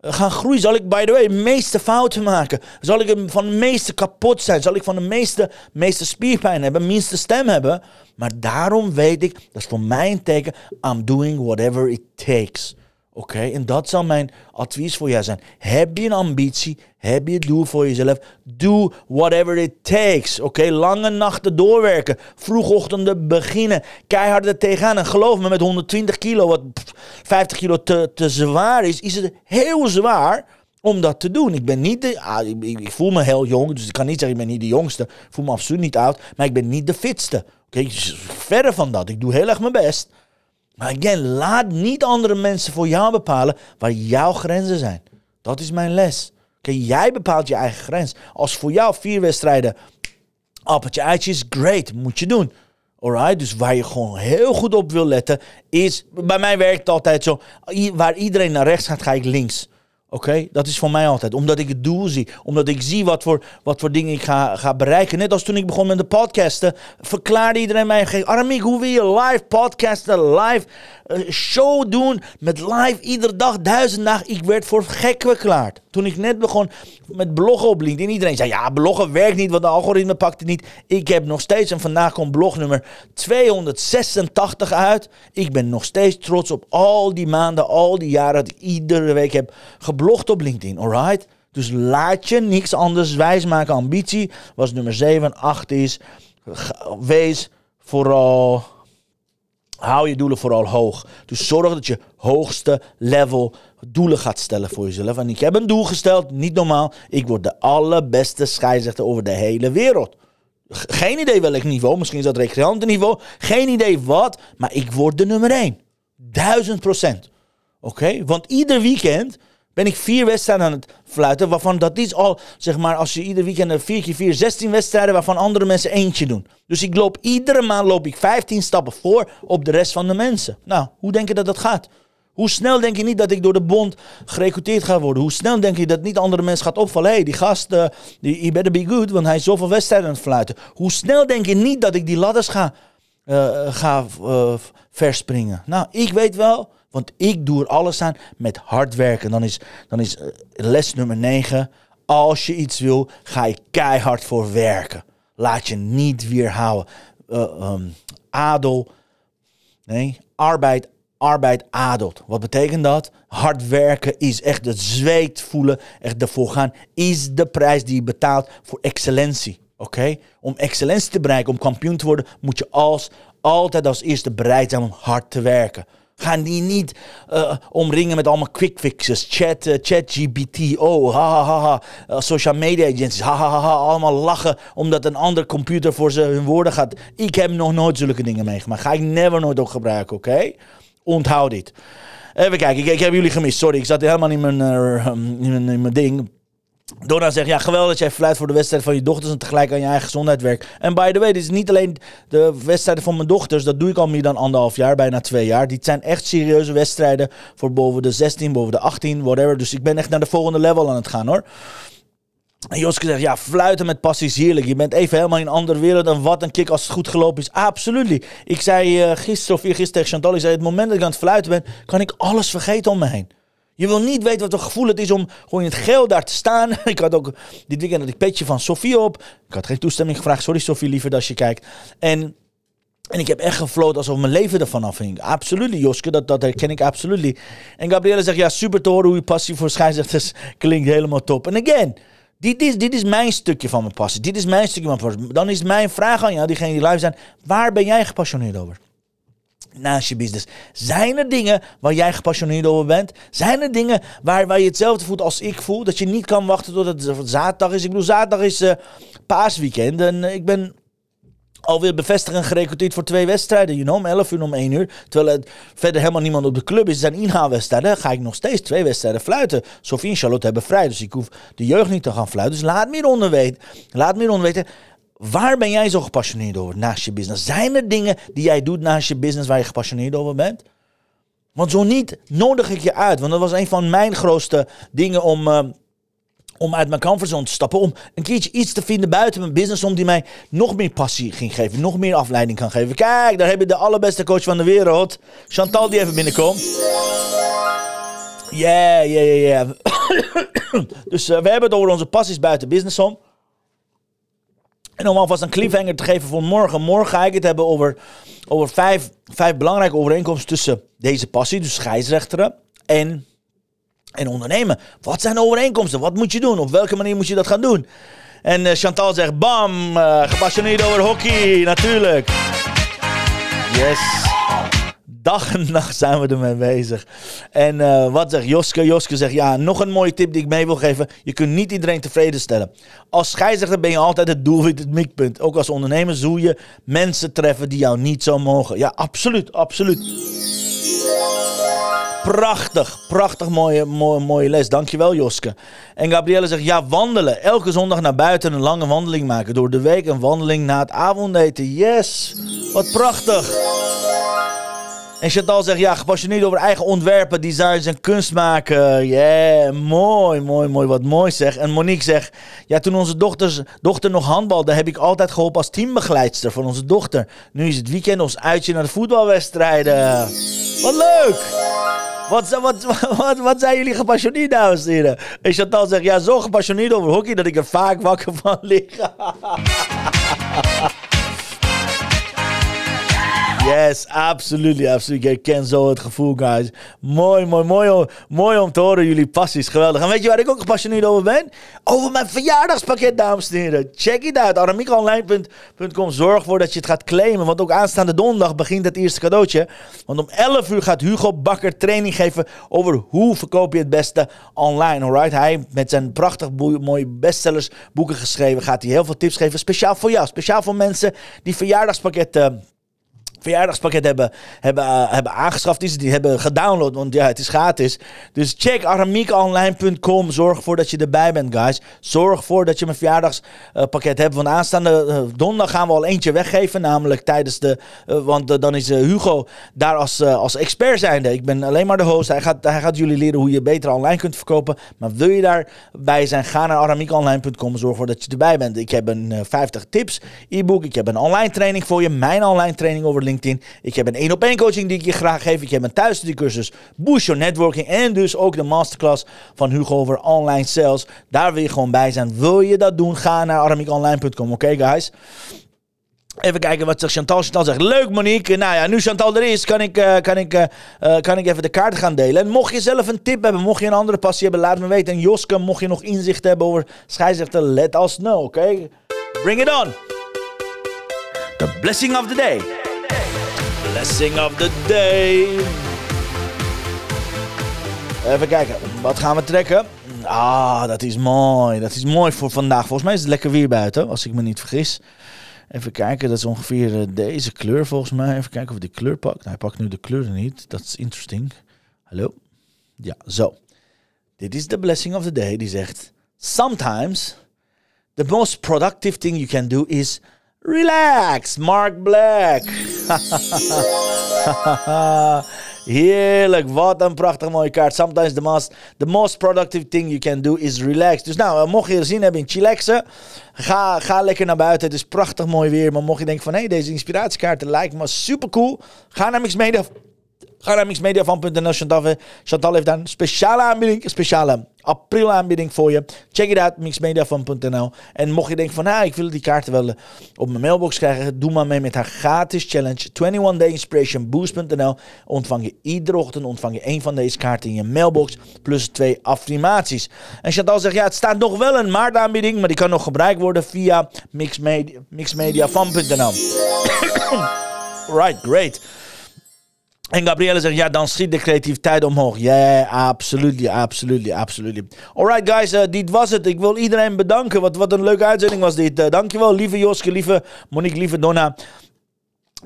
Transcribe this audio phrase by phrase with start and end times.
[0.00, 0.60] eh, gaan groeien.
[0.60, 2.60] Zal ik, by the way, de meeste fouten maken.
[2.80, 4.62] Zal ik van de meeste kapot zijn.
[4.62, 7.82] Zal ik van de meeste, meeste spierpijn hebben, minste stem hebben.
[8.14, 10.52] Maar daarom weet ik, dat is voor mij een teken,
[10.86, 12.74] I'm doing whatever it takes.
[13.12, 15.40] Oké, en dat zal mijn advies voor jou zijn.
[15.58, 16.78] Heb je een ambitie?
[16.96, 18.18] Heb je het doel voor jezelf?
[18.44, 20.40] Doe whatever it takes.
[20.40, 22.16] Oké, lange nachten doorwerken.
[22.34, 23.82] Vroegochtenden beginnen.
[24.06, 24.98] Keihard er tegenaan.
[24.98, 26.62] En geloof me, met 120 kilo, wat
[27.22, 30.44] 50 kilo te, te zwaar is, is het heel zwaar
[30.80, 31.54] om dat te doen.
[31.54, 34.38] Ik ben niet de, ah, ik, voel me heel jong, dus ik kan niet zeggen
[34.38, 35.02] ik ben niet de jongste.
[35.02, 37.44] Ik voel me absoluut niet oud, maar ik ben niet de fitste.
[37.66, 37.90] Oké,
[38.38, 39.08] verder van dat.
[39.08, 40.08] Ik doe heel erg mijn best.
[40.80, 45.02] Maar again, laat niet andere mensen voor jou bepalen waar jouw grenzen zijn.
[45.42, 46.32] Dat is mijn les.
[46.58, 48.14] Oké, jij bepaalt je eigen grens.
[48.32, 49.76] Als voor jou vier wedstrijden
[50.62, 52.52] appeltje eitje is great, moet je doen.
[52.98, 55.38] Alright, dus waar je gewoon heel goed op wil letten
[55.70, 57.40] is, bij mij werkt het altijd zo,
[57.94, 59.68] waar iedereen naar rechts gaat, ga ik links.
[60.12, 61.34] Oké, dat is voor mij altijd.
[61.34, 62.28] Omdat ik het doel zie.
[62.42, 65.18] Omdat ik zie wat voor, wat voor dingen ik ga, ga bereiken.
[65.18, 66.74] Net als toen ik begon met de podcasten.
[67.00, 68.24] Verklaarde iedereen mij.
[68.24, 70.34] Aramik, hoe wil je live podcasten?
[70.34, 70.66] Live
[71.06, 72.22] uh, show doen.
[72.38, 74.28] Met live iedere dag, duizend dagen.
[74.28, 75.80] Ik werd voor gek verklaard.
[75.90, 76.70] Toen ik net begon
[77.06, 78.10] met bloggen op LinkedIn.
[78.10, 79.50] Iedereen zei, ja, bloggen werkt niet.
[79.50, 80.66] Want de algoritme pakt het niet.
[80.86, 85.08] Ik heb nog steeds, en vandaag komt blog nummer 286 uit.
[85.32, 88.44] Ik ben nog steeds trots op al die maanden, al die jaren.
[88.44, 91.26] Dat ik iedere week heb geblogd geblogd op LinkedIn, alright?
[91.52, 93.74] Dus laat je niks anders wijsmaken.
[93.74, 95.34] Ambitie was nummer 7.
[95.34, 96.00] 8 is,
[97.00, 98.64] wees vooral,
[99.78, 101.06] hou je doelen vooral hoog.
[101.26, 103.54] Dus zorg dat je hoogste level
[103.86, 105.18] doelen gaat stellen voor jezelf.
[105.18, 106.92] En ik heb een doel gesteld, niet normaal.
[107.08, 110.16] Ik word de allerbeste scheidsrechter over de hele wereld.
[110.68, 113.20] Geen idee welk niveau, misschien is dat recreantenniveau.
[113.38, 115.78] Geen idee wat, maar ik word de nummer 1.
[116.16, 117.30] Duizend procent.
[117.80, 118.24] Oké?
[118.24, 119.38] Want ieder weekend
[119.80, 123.22] ben ik vier wedstrijden aan het fluiten, waarvan dat is al, zeg maar, als je
[123.22, 126.46] ieder weekend vier keer vier, 16 wedstrijden, waarvan andere mensen eentje doen.
[126.66, 130.14] Dus ik loop iedere maand loop ik 15 stappen voor op de rest van de
[130.14, 130.58] mensen.
[130.64, 131.88] Nou, hoe denk je dat dat gaat?
[132.32, 135.22] Hoe snel denk je niet dat ik door de bond gerecruiteerd ga worden?
[135.22, 137.08] Hoe snel denk je dat niet andere mensen gaat opvallen?
[137.08, 137.84] Hé, hey, die gast, uh,
[138.20, 140.56] die, better be good, want hij is zoveel wedstrijden aan het fluiten.
[140.74, 142.72] Hoe snel denk je niet dat ik die ladders ga,
[143.26, 144.54] uh, ga uh,
[144.90, 145.62] verspringen?
[145.66, 149.30] Nou, ik weet wel, want ik doe er alles aan met hard werken.
[149.30, 151.70] Dan is, dan is eh, les nummer 9.
[152.06, 155.04] Als je iets wil, ga je keihard voor werken.
[155.34, 156.92] Laat je niet weerhouden.
[157.28, 157.74] Uh,
[158.30, 158.90] adel.
[159.84, 162.22] Nee, arbeid, arbeid adelt.
[162.26, 163.10] Wat betekent dat?
[163.28, 168.02] Hard werken is echt het zweet voelen, echt ervoor gaan, is de prijs die je
[168.02, 169.60] betaalt voor excellentie.
[169.76, 170.16] Oké?
[170.40, 174.70] Om excellentie te bereiken, om kampioen te worden, moet je als, altijd als eerste bereid
[174.70, 175.84] zijn om hard te werken.
[176.20, 176.94] Gaan die niet
[177.32, 182.20] uh, omringen met allemaal quick fixes, chat, uh, chat GPT, oh, ha ha ha, uh,
[182.20, 186.20] social media agencies, ha, ha ha ha, allemaal lachen omdat een ander computer voor ze
[186.20, 186.94] hun woorden gaat.
[187.16, 188.80] Ik heb nog nooit zulke dingen meegemaakt.
[188.80, 190.52] Ga ik never nooit ook gebruiken, oké?
[191.02, 191.72] Onthoud dit.
[192.34, 194.60] Even kijken, ik, ik, heb jullie gemist, sorry, ik zat helemaal in mijn,
[195.40, 196.30] in mijn, in mijn ding.
[196.98, 199.72] Donna zegt, ja, geweldig dat jij fluit voor de wedstrijd van je dochters en tegelijk
[199.72, 200.66] aan je eigen gezondheid werkt.
[200.78, 201.96] En by the way, dit is niet alleen
[202.28, 203.64] de wedstrijden van mijn dochters.
[203.64, 205.66] Dat doe ik al meer dan anderhalf jaar, bijna twee jaar.
[205.66, 209.56] Dit zijn echt serieuze wedstrijden voor boven de 16, boven de 18, whatever.
[209.56, 211.44] Dus ik ben echt naar de volgende level aan het gaan hoor.
[212.68, 214.66] En Joske zegt, ja, fluiten met passie is heerlijk.
[214.66, 216.06] Je bent even helemaal in een andere wereld.
[216.06, 217.52] En wat een kick als het goed gelopen is.
[217.52, 218.26] Absoluut.
[218.44, 221.10] Ik zei uh, gisteren of gisteren tegen Chantal, ik zei, het moment dat ik aan
[221.10, 223.28] het fluiten ben, kan ik alles vergeten om me heen.
[223.80, 226.24] Je wil niet weten wat een gevoel het is om gewoon in het geel daar
[226.24, 226.70] te staan.
[226.84, 227.32] ik had ook
[227.66, 229.22] dit weekend dat ik petje van Sofie op.
[229.48, 230.42] Ik had geen toestemming gevraagd.
[230.42, 231.66] Sorry Sofie, liever als je kijkt.
[231.98, 232.36] En,
[233.10, 235.20] en ik heb echt gefloten alsof mijn leven ervan afhing.
[235.20, 237.38] Absoluut, Joske, dat, dat herken ik absoluut.
[237.76, 241.46] En Gabrielle zegt, ja, super te horen hoe je passie voor scheidsrechters klinkt helemaal top.
[241.46, 241.96] En again,
[242.38, 244.20] dit is, dit is mijn stukje van mijn passie.
[244.20, 245.32] Dit is mijn stukje van mijn passie.
[245.32, 247.16] Dan is mijn vraag aan jou, diegene die live zijn.
[247.44, 248.76] Waar ben jij gepassioneerd over?
[249.74, 250.46] Naast je business.
[250.72, 253.12] Zijn er dingen waar jij gepassioneerd over bent?
[253.30, 255.84] Zijn er dingen waar, waar je hetzelfde voelt als ik voel?
[255.84, 257.82] Dat je niet kan wachten tot het zaterdag is.
[257.82, 258.72] Ik bedoel, zaterdag is uh,
[259.26, 260.00] paasweekend.
[260.00, 260.74] En uh, ik ben
[261.60, 263.74] alweer bevestigd en gerecruiteerd voor twee wedstrijden.
[263.74, 264.90] You know, om 11 uur om 1 uur.
[265.08, 265.44] Terwijl er
[265.74, 267.02] verder helemaal niemand op de club is.
[267.02, 267.96] Het zijn inhaalwedstrijden.
[267.96, 269.62] ga ik nog steeds twee wedstrijden fluiten.
[269.80, 270.88] Sofie en Charlotte hebben vrij.
[270.88, 272.58] Dus ik hoef de jeugd niet te gaan fluiten.
[272.58, 273.62] Dus laat meer onder weten.
[273.90, 274.66] Laat meer onder weten.
[275.20, 277.44] Waar ben jij zo gepassioneerd over naast je business?
[277.44, 280.62] Zijn er dingen die jij doet naast je business waar je gepassioneerd over bent?
[281.52, 283.20] Want zo niet, nodig ik je uit.
[283.20, 285.62] Want dat was een van mijn grootste dingen om, uh,
[286.58, 287.78] om uit mijn comfortzone te stappen.
[287.78, 289.84] Om een keertje iets te vinden buiten mijn business.
[289.84, 291.80] Om die mij nog meer passie ging geven.
[291.80, 292.94] Nog meer afleiding kan geven.
[292.94, 295.18] Kijk, daar heb je de allerbeste coach van de wereld.
[295.48, 296.62] Chantal die even binnenkomt.
[298.50, 299.66] Ja, ja, ja, ja.
[301.04, 303.18] Dus uh, we hebben het over onze passies buiten business om.
[305.00, 306.80] En om alvast een cliffhanger te geven voor morgen.
[306.80, 307.96] Morgen ga ik het hebben over,
[308.48, 312.54] over vijf, vijf belangrijke overeenkomsten tussen deze passie, dus scheidsrechteren,
[312.86, 313.26] en,
[314.12, 314.78] en ondernemen.
[315.00, 316.00] Wat zijn de overeenkomsten?
[316.00, 316.58] Wat moet je doen?
[316.58, 317.86] Op welke manier moet je dat gaan doen?
[318.42, 322.28] En uh, Chantal zegt, bam, uh, gepassioneerd over hockey, natuurlijk.
[323.72, 324.29] Yes.
[325.22, 327.06] Dag en nacht zijn we ermee bezig.
[327.50, 328.84] En eh, wat zegt Joske?
[328.84, 331.06] Joske zegt, ja, nog een mooie tip die ik mee wil geven.
[331.22, 332.70] Je kunt niet iedereen tevreden stellen.
[333.10, 335.40] Als scheidsrechter ben je altijd het doelwit, het mikpunt.
[335.40, 338.78] Ook als ondernemer zul je mensen treffen die jou niet zo mogen.
[338.78, 339.98] Ja, absoluut, absoluut.
[342.22, 344.68] Prachtig, prachtig mooie, mooie, mooie les.
[344.68, 345.54] Dankjewel Joske.
[345.94, 347.42] En Gabrielle zegt, ja wandelen.
[347.42, 349.54] Elke zondag naar buiten een lange wandeling maken.
[349.54, 351.74] Door de week een wandeling na het avondeten.
[351.74, 352.34] Yes,
[352.72, 353.70] wat prachtig.
[355.20, 359.06] En Chantal zegt, ja, gepassioneerd over eigen ontwerpen, designs en kunst maken.
[359.06, 361.56] Yeah, mooi, mooi, mooi, wat mooi zeg.
[361.56, 365.70] En Monique zegt, ja, toen onze dochters, dochter nog handbalde, heb ik altijd geholpen als
[365.70, 367.28] teambegeleidster van onze dochter.
[367.52, 370.28] Nu is het weekend ons uitje naar de voetbalwedstrijden.
[370.82, 371.68] Wat leuk!
[372.30, 372.84] Wat, wat,
[373.16, 375.18] wat, wat zijn jullie gepassioneerd, dames en heren?
[375.42, 378.84] En Chantal zegt, ja, zo gepassioneerd over hockey dat ik er vaak wakker van lig.
[383.70, 385.24] Yes, absoluut, absoluut.
[385.24, 386.70] Ik ken zo het gevoel, guys.
[387.00, 389.06] Mooi, mooi, mooi, mooi om te horen.
[389.06, 390.02] Jullie passies, geweldig.
[390.02, 391.48] En weet je waar ik ook gepassioneerd over ben?
[391.84, 393.88] Over mijn verjaardagspakket, dames en heren.
[393.92, 394.58] Check it out.
[394.58, 396.10] aramiekonline.com.
[396.10, 397.46] Zorg ervoor dat je het gaat claimen.
[397.46, 399.68] Want ook aanstaande donderdag begint het eerste cadeautje.
[400.06, 404.28] Want om 11 uur gaat Hugo Bakker training geven over hoe verkoop je het beste
[404.54, 405.04] online.
[405.04, 405.32] Alright?
[405.32, 406.48] Hij met zijn prachtig
[406.80, 408.62] mooie bestsellers boeken geschreven.
[408.62, 409.58] Gaat hij heel veel tips geven.
[409.58, 410.26] Speciaal voor jou.
[410.26, 412.50] Speciaal voor mensen die verjaardagspakket
[413.40, 417.98] verjaardagspakket hebben, hebben, uh, hebben aangeschaft is, die hebben gedownload, want ja, het is gratis.
[418.32, 420.30] Dus check aramiekonline.com.
[420.30, 421.80] Zorg ervoor dat je erbij bent, guys.
[422.00, 424.34] Zorg ervoor dat je mijn verjaardagspakket hebt.
[424.34, 428.74] Want aanstaande uh, donderdag gaan we al eentje weggeven, namelijk tijdens de, uh, want dan
[428.74, 431.32] is Hugo daar als, als expert zijnde.
[431.32, 432.28] Ik ben alleen maar de host.
[432.28, 434.76] Hij gaat, hij gaat jullie leren hoe je beter online kunt verkopen.
[434.96, 437.76] Maar wil je daarbij zijn, ga naar aramiekonline.com.
[437.76, 438.76] Zorg ervoor dat je erbij bent.
[438.76, 440.84] Ik heb een 50 tips e-book.
[440.84, 442.08] Ik heb een online training voor je.
[442.08, 443.22] Mijn online training over
[443.82, 445.62] Ik heb een één op één coaching die ik je graag geef.
[445.62, 447.86] Ik heb een thuisstudiecursus Boost Your Networking.
[447.86, 451.06] En dus ook de masterclass van Hugo over online sales.
[451.28, 452.38] Daar wil je gewoon bij zijn.
[452.38, 453.16] Wil je dat doen?
[453.16, 454.52] Ga naar aramiekonline.com.
[454.52, 455.12] Oké guys?
[456.40, 457.42] Even kijken wat zegt Chantal.
[457.42, 458.56] Chantal zegt, leuk Monique.
[458.56, 461.62] Nou ja, nu Chantal er is, kan ik, uh, kan ik, uh, kan ik even
[461.62, 462.42] de kaart gaan delen.
[462.42, 464.86] En mocht je zelf een tip hebben, mocht je een andere passie hebben, laat me
[464.86, 465.14] weten.
[465.14, 468.88] En Joske, mocht je nog inzicht hebben over scheidsrechter, let us know, oké?
[469.42, 469.92] Bring it on!
[471.58, 472.79] The blessing of the day.
[473.92, 475.58] Blessing of the day.
[478.34, 479.86] Even kijken, wat gaan we trekken?
[480.22, 481.80] Ah, dat is mooi.
[481.80, 482.80] Dat is mooi voor vandaag.
[482.86, 485.00] Volgens mij is het lekker weer buiten, als ik me niet vergis.
[485.68, 488.36] Even kijken, dat is ongeveer eh, deze kleur volgens mij.
[488.36, 489.36] Even kijken of die kleur pakt.
[489.36, 490.70] Nou, hij pakt nu de kleuren niet.
[490.70, 491.52] Dat is interesting.
[492.02, 492.34] Hallo?
[492.96, 493.54] Ja, zo.
[494.36, 495.56] Dit is de blessing of the day.
[495.56, 497.36] Die zegt: Sometimes
[498.14, 500.20] the most productive thing you can do is
[500.62, 502.62] Relax, Mark Black.
[505.84, 507.94] Heerlijk, wat een prachtig mooie kaart.
[507.94, 511.22] Sometimes the most, the most productive thing you can do is relax.
[511.22, 513.04] Dus nou, mocht je er zin hebben in chillaxen,
[513.52, 514.86] ga, ga lekker naar buiten.
[514.86, 515.92] Het is prachtig mooi weer.
[515.92, 518.80] Maar mocht je denken van, hé, hey, deze inspiratiekaarten lijken me super cool.
[519.08, 519.82] Ga naar Mixmedia
[520.58, 521.72] Ga naar mixmediafan.nl.
[521.72, 526.04] Chantal, Chantal heeft daar een speciale aanbieding, een speciale april aanbieding voor je.
[526.32, 527.90] Check it out, mixmediafan.nl.
[528.12, 529.94] En mocht je denken van, nou, ik wil die kaarten wel eh,
[530.36, 534.96] op mijn mailbox krijgen, doe maar mee met haar gratis challenge 21 Day Inspiration Boost.nl.
[535.26, 539.18] Ontvang je iedere ochtend ontvang je één van deze kaarten in je mailbox, plus twee
[539.22, 540.10] affirmaties.
[540.42, 543.40] En Chantal zegt, ja, het staat nog wel een maartaanbieding, maar die kan nog gebruikt
[543.40, 544.10] worden via
[545.08, 546.32] mixmediafan.nl.
[548.18, 548.80] right, great.
[550.10, 552.38] En Gabrielle zegt, ja, dan schiet de creativiteit omhoog.
[552.38, 554.82] Ja, yeah, absoluut, absoluut, absoluut.
[555.14, 556.46] Alright, guys, uh, dit was het.
[556.46, 557.60] Ik wil iedereen bedanken.
[557.60, 559.00] Wat, wat een leuke uitzending was dit.
[559.00, 561.54] Uh, dankjewel, lieve Joske, lieve Monique, lieve Donna.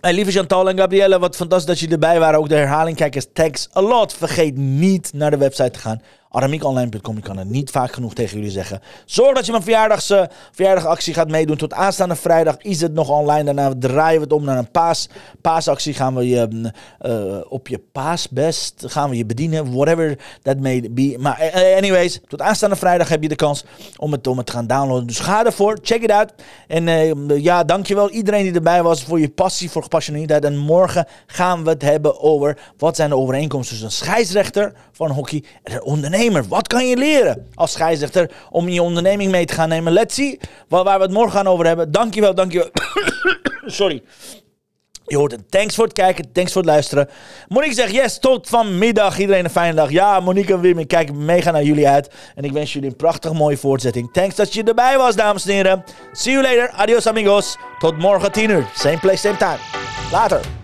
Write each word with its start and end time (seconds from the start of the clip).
En 0.00 0.14
lieve 0.14 0.30
Chantal 0.30 0.68
en 0.68 0.78
Gabrielle, 0.78 1.18
wat 1.18 1.36
fantastisch 1.36 1.68
dat 1.68 1.78
jullie 1.78 1.94
erbij 1.94 2.18
waren. 2.18 2.38
Ook 2.38 2.48
de 2.48 2.54
herhaling 2.54 2.96
kijkers, 2.96 3.26
thanks 3.32 3.68
a 3.76 3.82
lot. 3.82 4.14
Vergeet 4.14 4.56
niet 4.56 5.12
naar 5.12 5.30
de 5.30 5.36
website 5.36 5.70
te 5.70 5.78
gaan 5.78 6.00
aramiekonline.com. 6.34 7.16
Ik 7.16 7.22
kan 7.22 7.36
het 7.36 7.48
niet 7.48 7.70
vaak 7.70 7.92
genoeg 7.92 8.14
tegen 8.14 8.36
jullie 8.36 8.52
zeggen. 8.52 8.80
Zorg 9.04 9.34
dat 9.34 9.44
je 9.44 9.50
mijn 9.50 9.62
verjaardags, 9.62 10.10
uh, 10.10 10.22
verjaardagactie 10.52 11.14
gaat 11.14 11.28
meedoen. 11.28 11.56
Tot 11.56 11.72
aanstaande 11.72 12.16
vrijdag 12.16 12.56
is 12.58 12.80
het 12.80 12.92
nog 12.92 13.08
online. 13.08 13.44
Daarna 13.44 13.72
draaien 13.78 14.18
we 14.18 14.24
het 14.24 14.32
om 14.32 14.44
naar 14.44 14.58
een 14.58 14.70
paas, 14.70 15.08
paasactie. 15.40 15.94
Gaan 15.94 16.14
we 16.14 16.28
je 16.28 16.72
uh, 17.00 17.36
op 17.48 17.68
je 17.68 17.78
paasbest 17.92 18.84
gaan 18.86 19.10
we 19.10 19.16
je 19.16 19.26
bedienen. 19.26 19.72
Whatever 19.72 20.18
that 20.42 20.58
may 20.58 20.88
be. 20.90 21.16
Maar 21.18 21.50
uh, 21.54 21.76
anyways, 21.76 22.20
tot 22.26 22.40
aanstaande 22.40 22.76
vrijdag 22.76 23.08
heb 23.08 23.22
je 23.22 23.28
de 23.28 23.36
kans 23.36 23.64
om 23.96 24.12
het, 24.12 24.26
om 24.26 24.36
het 24.36 24.46
te 24.46 24.52
gaan 24.52 24.66
downloaden. 24.66 25.06
Dus 25.06 25.18
ga 25.18 25.44
ervoor. 25.44 25.78
Check 25.82 26.02
it 26.02 26.10
out. 26.10 26.32
En 26.68 26.86
ja, 27.42 27.64
dankjewel 27.64 28.10
iedereen 28.10 28.42
die 28.42 28.54
erbij 28.54 28.82
was 28.82 29.04
voor 29.04 29.20
je 29.20 29.28
passie, 29.28 29.70
voor 29.70 29.82
gepassioneerdheid. 29.82 30.44
En 30.44 30.56
morgen 30.56 31.06
gaan 31.26 31.64
we 31.64 31.70
het 31.70 31.82
hebben 31.82 32.20
over 32.20 32.58
wat 32.76 32.96
zijn 32.96 33.08
de 33.08 33.16
overeenkomsten 33.16 33.78
tussen 33.78 33.86
een 33.86 34.06
scheidsrechter 34.06 34.72
van 34.92 35.10
hockey 35.10 35.44
en 35.62 35.74
een 35.74 35.82
ondernemer 35.82 36.23
wat 36.32 36.66
kan 36.66 36.88
je 36.88 36.96
leren 36.96 37.48
als 37.54 37.72
scheidsrechter 37.72 38.30
om 38.50 38.68
je 38.68 38.82
onderneming 38.82 39.30
mee 39.30 39.44
te 39.44 39.54
gaan 39.54 39.68
nemen? 39.68 39.92
Let's 39.92 40.14
see 40.14 40.40
waar, 40.68 40.84
we 40.84 41.04
het 41.04 41.12
morgen 41.12 41.32
gaan 41.32 41.46
over 41.46 41.66
hebben. 41.66 41.92
Dankjewel, 41.92 42.34
dankjewel. 42.34 42.70
Sorry. 43.66 44.02
Je 45.06 45.16
hoort 45.16 45.32
het. 45.32 45.50
Thanks 45.50 45.74
voor 45.74 45.84
het 45.84 45.92
kijken. 45.92 46.32
Thanks 46.32 46.52
voor 46.52 46.62
het 46.62 46.70
luisteren. 46.70 47.08
Monique 47.48 47.74
zegt 47.74 47.92
yes. 47.92 48.18
Tot 48.18 48.48
vanmiddag. 48.48 49.18
Iedereen 49.18 49.44
een 49.44 49.50
fijne 49.50 49.74
dag. 49.74 49.90
Ja, 49.90 50.20
Monique 50.20 50.54
en 50.54 50.60
Wim. 50.60 50.78
Ik 50.78 50.88
kijk 50.88 51.12
mega 51.12 51.50
naar 51.50 51.62
jullie 51.62 51.88
uit. 51.88 52.10
En 52.34 52.44
ik 52.44 52.52
wens 52.52 52.72
jullie 52.72 52.88
een 52.88 52.96
prachtig 52.96 53.32
mooie 53.32 53.56
voortzetting. 53.56 54.12
Thanks 54.12 54.34
dat 54.34 54.54
je 54.54 54.62
erbij 54.62 54.96
was, 54.96 55.16
dames 55.16 55.46
en 55.46 55.52
heren. 55.52 55.84
See 56.12 56.32
you 56.32 56.44
later. 56.44 56.70
Adios, 56.70 57.06
amigos. 57.06 57.56
Tot 57.78 57.98
morgen 57.98 58.32
10 58.32 58.50
uur. 58.50 58.66
Same 58.74 58.98
place, 58.98 59.16
same 59.16 59.36
time. 59.36 59.58
Later. 60.12 60.63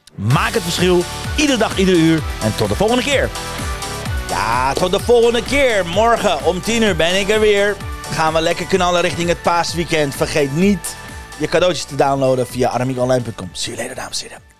Maak 0.15 0.53
het 0.53 0.63
verschil, 0.63 1.03
iedere 1.35 1.57
dag, 1.57 1.77
ieder 1.77 1.95
uur. 1.95 2.21
En 2.43 2.55
tot 2.55 2.69
de 2.69 2.75
volgende 2.75 3.03
keer. 3.03 3.29
Ja, 4.29 4.73
tot 4.73 4.91
de 4.91 4.99
volgende 4.99 5.43
keer. 5.43 5.85
Morgen 5.85 6.45
om 6.45 6.61
10 6.61 6.81
uur 6.81 6.95
ben 6.95 7.19
ik 7.19 7.29
er 7.29 7.39
weer. 7.39 7.75
Gaan 8.11 8.33
we 8.33 8.41
lekker 8.41 8.65
knallen 8.65 9.01
richting 9.01 9.29
het 9.29 9.41
paasweekend. 9.41 10.15
Vergeet 10.15 10.55
niet 10.55 10.95
je 11.37 11.47
cadeautjes 11.47 11.85
te 11.85 11.95
downloaden 11.95 12.47
via 12.47 12.69
aramigonline.com. 12.69 13.49
See 13.51 13.73
you 13.73 13.87
later, 13.87 14.03
dames 14.03 14.23
en 14.23 14.27
heren. 14.27 14.50